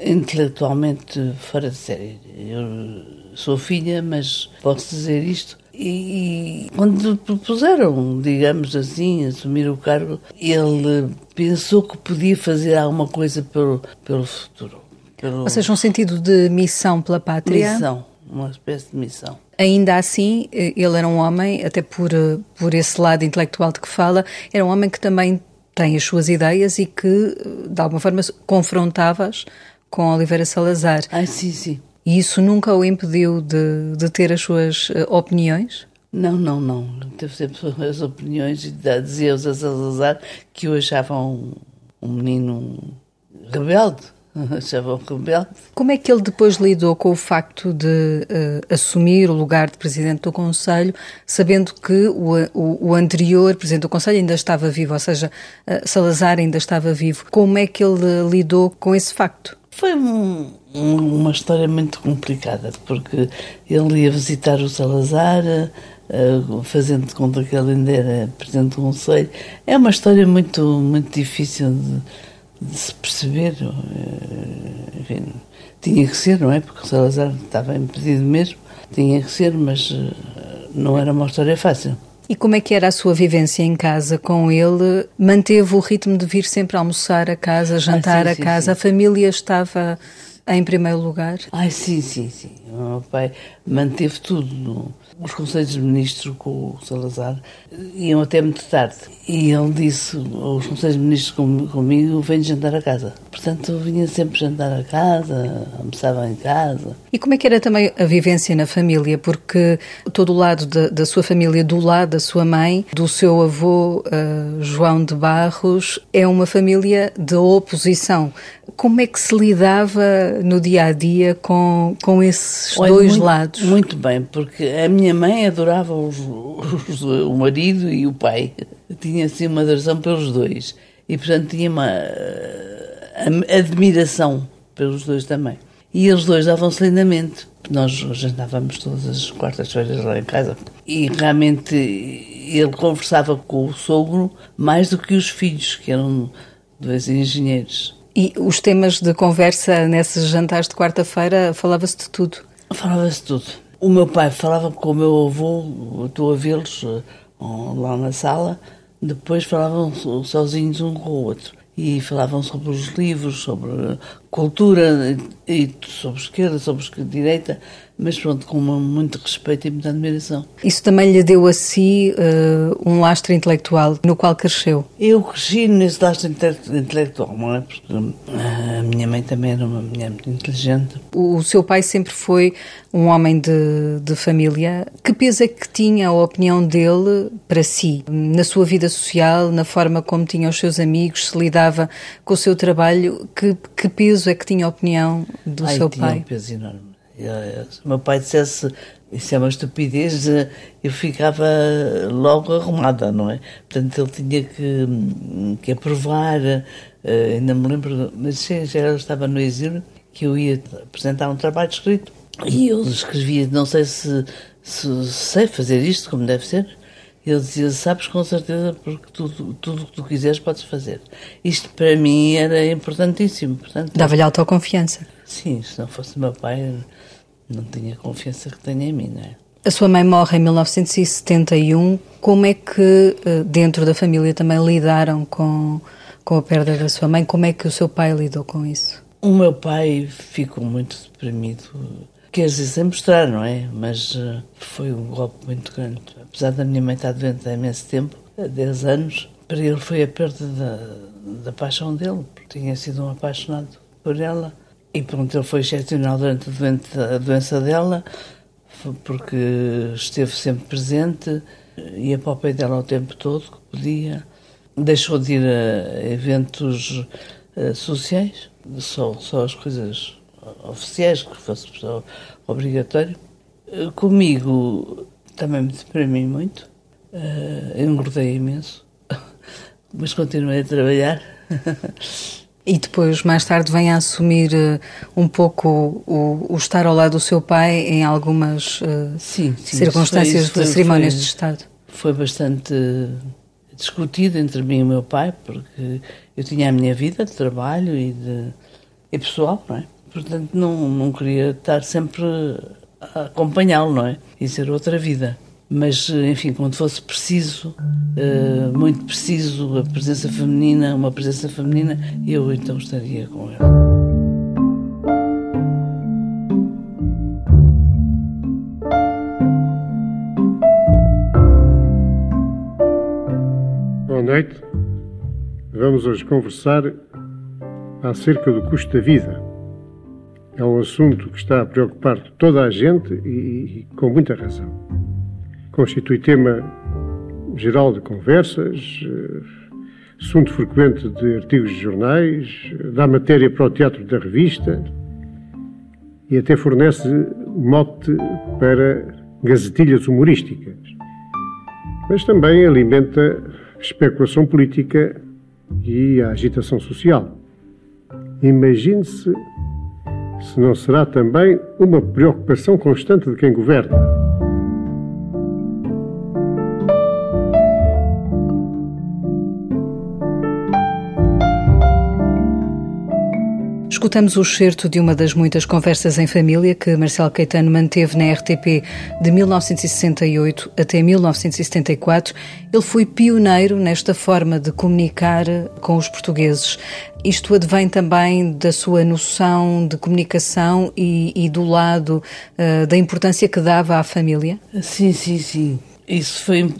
intelectualmente 0.00 1.32
fora 1.40 1.70
de 1.70 1.76
série. 1.76 2.20
Eu 2.36 3.34
sou 3.34 3.58
filha, 3.58 4.00
mas 4.00 4.48
posso 4.62 4.90
dizer 4.90 5.24
isto 5.24 5.58
E, 5.78 6.66
e 6.66 6.70
quando 6.74 7.16
propuseram, 7.18 8.20
digamos 8.20 8.74
assim, 8.74 9.24
assumir 9.26 9.70
o 9.70 9.76
cargo, 9.76 10.20
ele 10.36 11.08
pensou 11.36 11.82
que 11.82 11.96
podia 11.96 12.36
fazer 12.36 12.76
alguma 12.76 13.06
coisa 13.06 13.42
pelo, 13.42 13.80
pelo 14.04 14.26
futuro. 14.26 14.80
Pelo... 15.16 15.42
Ou 15.42 15.48
seja, 15.48 15.72
um 15.72 15.76
sentido 15.76 16.18
de 16.18 16.48
missão 16.48 17.00
pela 17.00 17.20
pátria. 17.20 17.74
Missão, 17.74 18.04
uma 18.28 18.50
espécie 18.50 18.90
de 18.90 18.96
missão. 18.96 19.38
Ainda 19.56 19.96
assim, 19.96 20.48
ele 20.52 20.96
era 20.96 21.06
um 21.06 21.18
homem, 21.18 21.64
até 21.64 21.80
por, 21.80 22.10
por 22.56 22.74
esse 22.74 23.00
lado 23.00 23.24
intelectual 23.24 23.70
de 23.70 23.80
que 23.80 23.88
fala, 23.88 24.24
era 24.52 24.64
um 24.64 24.68
homem 24.68 24.90
que 24.90 24.98
também 24.98 25.40
tem 25.76 25.96
as 25.96 26.02
suas 26.02 26.28
ideias 26.28 26.80
e 26.80 26.86
que, 26.86 27.36
de 27.70 27.80
alguma 27.80 28.00
forma, 28.00 28.20
confrontava-as 28.46 29.44
com 29.88 30.12
Oliveira 30.12 30.44
Salazar. 30.44 31.02
Ah, 31.10 31.24
sim, 31.24 31.52
sim. 31.52 31.80
E 32.08 32.16
isso 32.16 32.40
nunca 32.40 32.74
o 32.74 32.82
impediu 32.82 33.42
de, 33.42 33.94
de 33.94 34.08
ter 34.08 34.32
as 34.32 34.40
suas 34.40 34.88
uh, 34.88 35.04
opiniões? 35.10 35.86
Não, 36.10 36.32
não, 36.32 36.58
não. 36.58 36.88
Teve 37.18 37.36
sempre 37.36 37.58
as 37.86 38.00
opiniões 38.00 38.64
e 38.64 38.70
dizia-os 38.70 39.46
a 39.46 39.52
Salazar 39.52 40.18
que 40.54 40.66
o 40.66 40.72
achavam 40.72 41.54
um, 42.00 42.08
um 42.08 42.12
menino 42.14 42.94
rebelde. 43.52 44.04
Achavam 44.56 44.98
rebelde. 45.06 45.48
Como 45.74 45.92
é 45.92 45.98
que 45.98 46.10
ele 46.10 46.22
depois 46.22 46.56
lidou 46.56 46.96
com 46.96 47.10
o 47.10 47.16
facto 47.16 47.74
de 47.74 47.86
uh, 47.86 48.72
assumir 48.72 49.28
o 49.28 49.34
lugar 49.34 49.68
de 49.68 49.76
Presidente 49.76 50.22
do 50.22 50.32
Conselho, 50.32 50.94
sabendo 51.26 51.74
que 51.74 52.08
o, 52.08 52.36
o, 52.54 52.88
o, 52.88 52.94
anterior 52.94 53.54
Presidente 53.54 53.82
do 53.82 53.88
Conselho 53.90 54.16
ainda 54.16 54.32
estava 54.32 54.70
vivo, 54.70 54.94
ou 54.94 54.98
seja, 54.98 55.30
uh, 55.66 55.86
Salazar 55.86 56.38
ainda 56.38 56.56
estava 56.56 56.94
vivo? 56.94 57.26
Como 57.30 57.58
é 57.58 57.66
que 57.66 57.84
ele 57.84 58.26
lidou 58.30 58.70
com 58.70 58.94
esse 58.94 59.12
facto? 59.12 59.58
Foi 59.78 59.94
um, 59.94 60.50
uma 60.74 61.30
história 61.30 61.68
muito 61.68 62.00
complicada, 62.00 62.72
porque 62.84 63.28
ele 63.70 64.00
ia 64.00 64.10
visitar 64.10 64.58
o 64.58 64.68
Salazar, 64.68 65.44
uh, 66.10 66.62
fazendo 66.64 67.14
conta 67.14 67.44
que 67.44 67.54
ele 67.54 67.70
ainda 67.70 67.92
era 67.92 68.26
presidente 68.36 68.74
do 68.74 68.82
Conselho. 68.82 69.30
É 69.64 69.76
uma 69.76 69.90
história 69.90 70.26
muito, 70.26 70.64
muito 70.80 71.14
difícil 71.14 71.70
de, 71.70 72.70
de 72.70 72.76
se 72.76 72.92
perceber. 72.92 73.54
Uh, 73.62 75.00
enfim, 75.00 75.26
tinha 75.80 76.08
que 76.08 76.16
ser, 76.16 76.40
não 76.40 76.50
é? 76.50 76.58
Porque 76.58 76.84
o 76.84 76.86
Salazar 76.88 77.32
estava 77.36 77.76
impedido 77.76 78.24
mesmo, 78.24 78.58
tinha 78.92 79.22
que 79.22 79.30
ser, 79.30 79.54
mas 79.54 79.92
uh, 79.92 80.12
não 80.74 80.98
era 80.98 81.12
uma 81.12 81.26
história 81.26 81.56
fácil. 81.56 81.96
E 82.28 82.36
como 82.36 82.54
é 82.54 82.60
que 82.60 82.74
era 82.74 82.88
a 82.88 82.92
sua 82.92 83.14
vivência 83.14 83.62
em 83.62 83.74
casa 83.74 84.18
com 84.18 84.52
ele? 84.52 85.08
Manteve 85.18 85.74
o 85.74 85.80
ritmo 85.80 86.18
de 86.18 86.26
vir 86.26 86.44
sempre 86.44 86.76
almoçar 86.76 87.30
a 87.30 87.36
casa, 87.36 87.78
jantar 87.78 88.26
ah, 88.26 88.34
sim, 88.34 88.42
a 88.42 88.44
casa? 88.44 88.66
Sim. 88.66 88.70
A 88.72 88.74
família 88.74 89.28
estava 89.28 89.98
em 90.46 90.62
primeiro 90.62 90.98
lugar? 90.98 91.38
Ai, 91.50 91.70
sim, 91.70 92.02
sim, 92.02 92.28
sim. 92.28 92.50
O 92.70 92.76
meu 92.76 93.04
pai 93.10 93.32
manteve 93.66 94.20
tudo. 94.20 94.92
Os 95.20 95.32
conselhos 95.34 95.70
de 95.70 95.80
ministros 95.80 96.34
com 96.38 96.50
o 96.50 96.78
Salazar 96.84 97.40
iam 97.94 98.20
até 98.20 98.40
muito 98.40 98.64
tarde. 98.64 98.96
E 99.28 99.50
ele 99.50 99.72
disse, 99.72 100.16
os 100.16 100.66
conselhos 100.66 100.96
de 100.96 101.02
ministros 101.02 101.34
comigo, 101.70 102.20
vem 102.20 102.42
jantar 102.42 102.74
a 102.74 102.80
casa. 102.80 103.12
Portanto, 103.30 103.72
eu 103.72 103.78
vinha 103.78 104.06
sempre 104.06 104.38
jantar 104.38 104.72
a 104.72 104.82
casa, 104.82 105.66
almoçava 105.78 106.28
em 106.28 106.34
casa. 106.34 106.96
E 107.12 107.18
como 107.18 107.34
é 107.34 107.36
que 107.36 107.46
era 107.46 107.60
também 107.60 107.92
a 107.98 108.04
vivência 108.04 108.56
na 108.56 108.66
família? 108.66 109.18
Porque 109.18 109.78
todo 110.12 110.32
o 110.32 110.36
lado 110.36 110.66
da, 110.66 110.88
da 110.88 111.04
sua 111.04 111.22
família, 111.22 111.62
do 111.62 111.78
lado 111.78 112.10
da 112.10 112.20
sua 112.20 112.44
mãe, 112.44 112.86
do 112.94 113.06
seu 113.06 113.42
avô 113.42 114.02
uh, 114.06 114.62
João 114.62 115.04
de 115.04 115.14
Barros, 115.14 115.98
é 116.12 116.26
uma 116.26 116.46
família 116.46 117.12
de 117.18 117.34
oposição. 117.34 118.32
Como 118.76 119.00
é 119.00 119.06
que 119.06 119.18
se 119.18 119.34
lidava 119.36 120.02
no 120.42 120.60
dia 120.60 120.84
a 120.84 120.92
dia 120.92 121.34
com, 121.34 121.96
com 122.02 122.22
esses 122.22 122.78
Olha, 122.78 122.92
dois 122.92 123.10
muito, 123.12 123.24
lados? 123.24 123.62
Muito 123.62 123.96
bem, 123.96 124.22
porque 124.22 124.64
a 124.64 124.88
minha 124.88 125.07
mãe 125.14 125.46
adorava 125.46 125.94
os, 125.94 126.18
os, 126.88 127.02
o 127.02 127.34
marido 127.34 127.88
e 127.88 128.06
o 128.06 128.12
pai. 128.12 128.52
Tinha 129.00 129.26
assim 129.26 129.46
uma 129.46 129.62
adoração 129.62 130.00
pelos 130.00 130.32
dois. 130.32 130.74
E 131.08 131.16
portanto 131.16 131.48
tinha 131.48 131.70
uma 131.70 131.90
admiração 133.48 134.48
pelos 134.74 135.04
dois 135.04 135.24
também. 135.24 135.58
E 135.92 136.08
eles 136.08 136.24
dois 136.24 136.46
davam-se 136.46 136.84
lindamente. 136.84 137.48
Nós 137.70 137.92
jantávamos 137.92 138.78
todas 138.78 139.06
as 139.06 139.30
quartas-feiras 139.30 140.04
lá 140.04 140.18
em 140.18 140.24
casa. 140.24 140.56
E 140.86 141.08
realmente 141.08 141.74
ele 141.74 142.72
conversava 142.72 143.36
com 143.36 143.66
o 143.66 143.74
sogro 143.74 144.30
mais 144.56 144.90
do 144.90 144.98
que 144.98 145.14
os 145.14 145.28
filhos, 145.28 145.76
que 145.76 145.92
eram 145.92 146.30
dois 146.78 147.08
engenheiros. 147.08 147.96
E 148.14 148.32
os 148.38 148.60
temas 148.60 149.00
de 149.00 149.14
conversa 149.14 149.86
nesses 149.86 150.28
jantares 150.28 150.68
de 150.68 150.74
quarta-feira, 150.74 151.52
falava-se 151.54 151.96
de 151.96 152.10
tudo? 152.10 152.38
Falava-se 152.72 153.20
de 153.20 153.26
tudo. 153.26 153.44
O 153.80 153.88
meu 153.88 154.08
pai 154.08 154.28
falava 154.28 154.72
com 154.72 154.90
o 154.90 154.94
meu 154.94 155.28
avô, 155.28 156.06
estou 156.06 156.32
a 156.32 156.36
vê-los 156.36 156.82
eh, 156.84 157.00
lá 157.76 157.96
na 157.96 158.10
sala, 158.10 158.58
depois 159.00 159.44
falavam 159.44 159.92
sozinhos 160.24 160.80
um 160.80 160.94
com 160.94 161.10
o 161.10 161.24
outro. 161.24 161.56
E 161.76 162.00
falavam 162.00 162.42
sobre 162.42 162.70
os 162.70 162.88
livros, 162.98 163.40
sobre 163.40 163.70
cultura, 164.30 165.16
e 165.48 165.70
sobre 165.86 166.20
esquerda, 166.20 166.58
sobre 166.58 166.84
direita, 167.04 167.58
mas 167.98 168.18
pronto, 168.18 168.46
com 168.46 168.60
muito 168.60 169.18
respeito 169.18 169.66
e 169.66 169.70
muita 169.70 169.88
admiração. 169.88 170.44
Isso 170.62 170.82
também 170.82 171.10
lhe 171.10 171.22
deu 171.24 171.46
a 171.46 171.52
si 171.52 172.14
uh, 172.16 172.88
um 172.88 173.00
lastro 173.00 173.32
intelectual 173.32 173.98
no 174.04 174.14
qual 174.14 174.36
cresceu? 174.36 174.84
Eu 175.00 175.20
cresci 175.20 175.66
nesse 175.66 176.02
lastro 176.02 176.30
intelectual, 176.30 177.36
não 177.36 177.56
é? 177.56 177.60
Porque 177.62 177.82
eh, 177.92 178.78
a 178.78 178.82
minha 178.82 179.06
mãe 179.08 179.22
também 179.22 179.52
era 179.52 179.64
uma 179.64 179.80
mulher 179.80 180.10
muito 180.10 180.30
inteligente. 180.30 180.96
O, 181.12 181.36
o 181.36 181.42
seu 181.42 181.64
pai 181.64 181.82
sempre 181.82 182.12
foi 182.12 182.54
um 182.92 183.06
homem 183.06 183.40
de, 183.40 184.00
de 184.00 184.14
família. 184.14 184.86
Que 185.02 185.12
peso 185.12 185.42
é 185.42 185.48
que 185.48 185.68
tinha 185.68 186.08
a 186.08 186.12
opinião 186.12 186.64
dele 186.64 187.30
para 187.48 187.62
si? 187.64 188.04
Na 188.08 188.44
sua 188.44 188.64
vida 188.64 188.88
social, 188.88 189.50
na 189.50 189.64
forma 189.64 190.00
como 190.02 190.24
tinha 190.24 190.48
os 190.48 190.56
seus 190.56 190.78
amigos, 190.78 191.28
se 191.28 191.38
lidava 191.38 191.90
com 192.24 192.34
o 192.34 192.36
seu 192.36 192.54
trabalho, 192.54 193.28
que, 193.34 193.56
que 193.76 193.88
peso 193.88 194.17
é 194.26 194.34
que 194.34 194.44
tinha 194.46 194.66
a 194.66 194.68
opinião 194.68 195.26
do 195.46 195.64
Ai, 195.64 195.76
seu 195.76 195.88
tinha 195.88 196.06
pai? 196.06 196.18
um 196.18 196.22
peso 196.22 196.54
enorme 196.54 196.98
se 197.70 197.84
o 197.84 197.88
meu 197.88 197.98
pai 197.98 198.20
dissesse 198.20 198.72
isso 199.10 199.34
é 199.34 199.38
uma 199.38 199.48
estupidez, 199.48 200.26
eu 200.84 200.92
ficava 200.92 201.46
logo 202.10 202.52
arrumada, 202.52 203.10
não 203.10 203.30
é? 203.30 203.40
Portanto, 203.68 204.02
ele 204.02 204.10
tinha 204.10 204.44
que, 204.44 205.58
que 205.62 205.72
aprovar, 205.72 206.40
eh, 206.44 206.64
ainda 207.04 207.54
me 207.54 207.68
lembro, 207.68 208.12
mas 208.14 208.46
já 208.46 208.94
estava 208.94 209.26
no 209.26 209.40
exílio, 209.40 209.82
que 210.12 210.26
eu 210.26 210.36
ia 210.36 210.62
apresentar 210.82 211.30
um 211.30 211.36
trabalho 211.36 211.70
escrito 211.70 212.12
e 212.46 212.68
eu 212.68 212.82
escrevia, 212.82 213.48
não 213.50 213.64
sei 213.64 213.84
se, 213.86 214.26
se 214.62 215.06
sei 215.06 215.46
fazer 215.46 215.80
isto 215.80 216.10
como 216.10 216.26
deve 216.26 216.46
ser, 216.46 216.68
ele 217.30 217.40
dizia, 217.40 217.70
sabes 217.70 218.06
com 218.06 218.22
certeza, 218.24 218.76
porque 218.84 219.06
tudo, 219.12 219.54
tudo 219.54 219.82
o 219.82 219.86
que 219.86 219.92
tu 219.92 220.04
quiseres 220.04 220.38
podes 220.38 220.62
fazer. 220.62 221.00
Isto 221.44 221.68
para 221.70 221.96
mim 221.96 222.34
era 222.34 222.64
importantíssimo. 222.66 223.58
Dava-lhe 223.94 224.22
autoconfiança. 224.22 225.06
Sim, 225.24 225.62
se 225.62 225.78
não 225.78 225.86
fosse 225.86 226.18
meu 226.18 226.32
pai, 226.32 226.74
não 227.48 227.64
tinha 227.64 227.96
confiança 227.96 228.50
que 228.50 228.58
tenho 228.58 228.82
em 228.82 228.92
mim, 228.92 229.08
não 229.08 229.22
é? 229.22 229.36
A 229.64 229.70
sua 229.70 229.88
mãe 229.88 230.04
morre 230.04 230.38
em 230.38 230.40
1971. 230.40 231.98
Como 232.20 232.46
é 232.46 232.54
que 232.54 233.16
eh, 233.24 233.42
dentro 233.44 233.84
da 233.84 233.92
família 233.92 234.32
também 234.32 234.64
lidaram 234.64 235.24
com, 235.24 235.80
com 236.24 236.36
a 236.36 236.42
perda 236.42 236.76
da 236.76 236.88
sua 236.88 237.08
mãe? 237.08 237.24
Como 237.24 237.44
é 237.44 237.52
que 237.52 237.66
o 237.66 237.70
seu 237.70 237.88
pai 237.88 238.12
lidou 238.12 238.44
com 238.44 238.64
isso? 238.64 239.04
O 239.20 239.34
meu 239.34 239.52
pai 239.52 240.08
ficou 240.08 240.64
muito 240.64 240.96
deprimido. 241.12 241.64
Quer 242.30 242.46
dizer, 242.46 242.66
sem 242.66 242.84
mostrar, 242.84 243.26
não 243.26 243.42
é? 243.42 243.68
Mas 243.72 244.14
uh, 244.14 244.42
foi 244.58 244.92
um 244.92 245.06
golpe 245.08 245.44
muito 245.44 245.72
grande. 245.74 246.00
Apesar 246.38 246.52
da 246.52 246.64
minha 246.64 246.80
mãe 246.80 246.94
estar 246.94 247.10
doente 247.10 247.48
há 247.48 247.52
imenso 247.52 247.84
tempo, 247.86 248.16
há 248.38 248.46
10 248.46 248.84
anos, 248.84 249.28
para 249.48 249.58
ele 249.58 249.80
foi 249.80 250.04
a 250.04 250.06
perda 250.06 250.46
da, 250.46 251.42
da 251.42 251.52
paixão 251.52 251.96
dele, 251.96 252.24
porque 252.32 252.60
tinha 252.60 252.76
sido 252.76 253.02
um 253.02 253.10
apaixonado 253.10 253.76
por 254.04 254.20
ela. 254.20 254.54
E 254.94 255.02
pronto, 255.02 255.36
ele 255.36 255.42
foi 255.42 255.62
excepcional 255.62 256.16
durante 256.16 256.48
a 256.96 257.18
doença 257.18 257.60
dela, 257.60 258.04
porque 259.02 259.90
esteve 259.96 260.30
sempre 260.30 260.64
presente, 260.66 261.42
ia 261.96 262.20
para 262.20 262.32
o 262.32 262.36
pé 262.36 262.52
dela 262.52 262.78
o 262.78 262.84
tempo 262.84 263.16
todo 263.16 263.40
que 263.40 263.76
podia. 263.76 264.24
Deixou 264.76 265.18
de 265.18 265.32
ir 265.32 265.44
a 265.44 266.08
eventos 266.08 267.04
uh, 267.56 267.74
sociais, 267.74 268.48
só, 268.78 269.12
só 269.14 269.44
as 269.44 269.56
coisas 269.56 270.16
oficiais, 270.62 271.24
que 271.24 271.36
fosse 271.36 271.66
obrigatório. 272.46 273.16
Uh, 273.66 273.90
comigo 273.90 275.08
também 275.38 275.62
me 275.62 275.72
deprimi 275.72 276.26
muito, 276.26 276.68
uh, 277.12 277.80
engordei 277.80 278.34
imenso, 278.34 278.84
mas 279.94 280.12
continuei 280.12 280.60
a 280.60 280.64
trabalhar. 280.64 281.22
E 282.66 282.78
depois, 282.78 283.22
mais 283.22 283.46
tarde, 283.46 283.72
vem 283.72 283.90
a 283.90 283.96
assumir 283.96 284.52
uh, 284.52 284.78
um 285.16 285.26
pouco 285.26 286.02
o, 286.06 286.52
o, 286.52 286.56
estar 286.56 286.84
ao 286.84 286.94
lado 286.94 287.12
do 287.12 287.20
seu 287.20 287.40
pai 287.40 287.80
em 287.80 288.04
algumas 288.04 288.82
uh, 288.82 289.14
sim, 289.18 289.54
sim, 289.56 289.78
circunstâncias 289.78 290.50
de 290.50 290.66
cerimónias 290.66 291.14
foi, 291.14 291.20
de 291.20 291.26
Estado. 291.26 291.64
Foi 291.86 292.12
bastante 292.12 292.74
discutido 293.74 294.36
entre 294.36 294.60
mim 294.62 294.80
e 294.80 294.82
o 294.82 294.86
meu 294.86 295.02
pai, 295.02 295.32
porque 295.44 296.02
eu 296.36 296.44
tinha 296.44 296.68
a 296.68 296.72
minha 296.72 296.94
vida 296.94 297.24
de 297.24 297.32
trabalho 297.32 297.96
e, 297.96 298.12
de, 298.12 298.52
e 299.12 299.18
pessoal, 299.18 299.64
não 299.66 299.76
é? 299.76 299.84
Portanto, 300.12 300.50
não, 300.52 300.88
não 300.88 301.12
queria 301.12 301.50
estar 301.50 301.82
sempre 301.82 302.22
acompanhá-lo, 303.00 303.94
não 303.94 304.06
é? 304.06 304.18
E 304.40 304.48
ser 304.48 304.70
outra 304.70 304.98
vida. 304.98 305.36
Mas, 305.70 306.08
enfim, 306.08 306.54
quando 306.54 306.74
fosse 306.74 307.00
preciso, 307.00 307.74
uh, 307.78 308.78
muito 308.78 309.04
preciso, 309.04 309.78
a 309.78 309.82
presença 309.84 310.30
feminina, 310.30 310.94
uma 310.94 311.12
presença 311.12 311.46
feminina, 311.48 311.98
eu 312.26 312.50
então 312.52 312.78
estaria 312.78 313.26
com 313.26 313.50
ela. 313.50 313.68
Boa 324.06 324.22
noite. 324.22 324.56
Vamos 325.70 326.06
hoje 326.06 326.24
conversar 326.24 326.82
acerca 328.02 328.50
do 328.50 328.62
custo 328.62 328.90
da 328.90 329.00
vida. 329.00 329.47
É 330.58 330.64
um 330.64 330.80
assunto 330.80 331.30
que 331.30 331.38
está 331.38 331.62
a 331.62 331.66
preocupar 331.66 332.20
toda 332.36 332.64
a 332.64 332.70
gente 332.70 333.14
e, 333.14 333.28
e 333.28 333.86
com 333.94 334.10
muita 334.10 334.34
razão. 334.34 334.68
Constitui 335.70 336.18
tema 336.18 336.60
geral 337.56 337.92
de 337.92 338.00
conversas, 338.00 339.00
eh, 339.04 339.40
assunto 340.20 340.52
frequente 340.52 341.08
de 341.10 341.36
artigos 341.36 341.70
de 341.70 341.80
jornais, 341.80 342.74
dá 342.92 343.06
matéria 343.06 343.48
para 343.48 343.66
o 343.66 343.70
teatro 343.70 344.04
da 344.04 344.18
revista 344.18 344.82
e 346.28 346.36
até 346.36 346.56
fornece 346.56 347.08
mote 347.46 348.16
para 348.58 349.14
gazetilhas 349.44 350.08
humorísticas. 350.08 350.74
Mas 352.10 352.24
também 352.24 352.66
alimenta 352.66 353.44
especulação 353.78 354.44
política 354.44 355.22
e 355.84 356.20
a 356.20 356.30
agitação 356.30 356.80
social. 356.80 357.38
Imagine-se 358.42 359.32
se 360.40 360.60
não 360.60 360.74
será 360.74 361.04
também 361.04 361.58
uma 361.78 362.00
preocupação 362.00 362.76
constante 362.78 363.28
de 363.30 363.36
quem 363.36 363.52
governa. 363.52 364.17
Escutamos 373.98 374.36
o 374.36 374.42
excerto 374.42 374.88
de 374.88 375.00
uma 375.00 375.12
das 375.12 375.34
muitas 375.34 375.64
conversas 375.64 376.20
em 376.20 376.26
família 376.28 376.72
que 376.72 376.96
Marcelo 376.96 377.32
Caetano 377.32 377.68
manteve 377.68 378.16
na 378.16 378.32
RTP 378.32 378.84
de 379.20 379.30
1968 379.32 380.70
até 380.78 381.02
1974. 381.02 382.32
Ele 382.72 382.82
foi 382.82 383.04
pioneiro 383.04 383.76
nesta 383.76 384.14
forma 384.14 384.60
de 384.60 384.70
comunicar 384.70 385.46
com 385.80 385.96
os 385.96 386.08
portugueses. 386.08 386.78
Isto 387.24 387.56
advém 387.56 387.88
também 387.88 388.52
da 388.52 388.70
sua 388.70 389.04
noção 389.04 389.88
de 389.88 389.96
comunicação 389.96 390.92
e, 390.96 391.32
e 391.34 391.50
do 391.50 391.64
lado 391.64 392.22
uh, 392.56 392.86
da 392.86 392.96
importância 392.96 393.48
que 393.48 393.58
dava 393.58 393.96
à 393.96 394.04
família? 394.04 394.60
Sim, 394.80 395.12
sim, 395.12 395.40
sim. 395.40 395.80
Isso 396.06 396.44
foi 396.44 396.72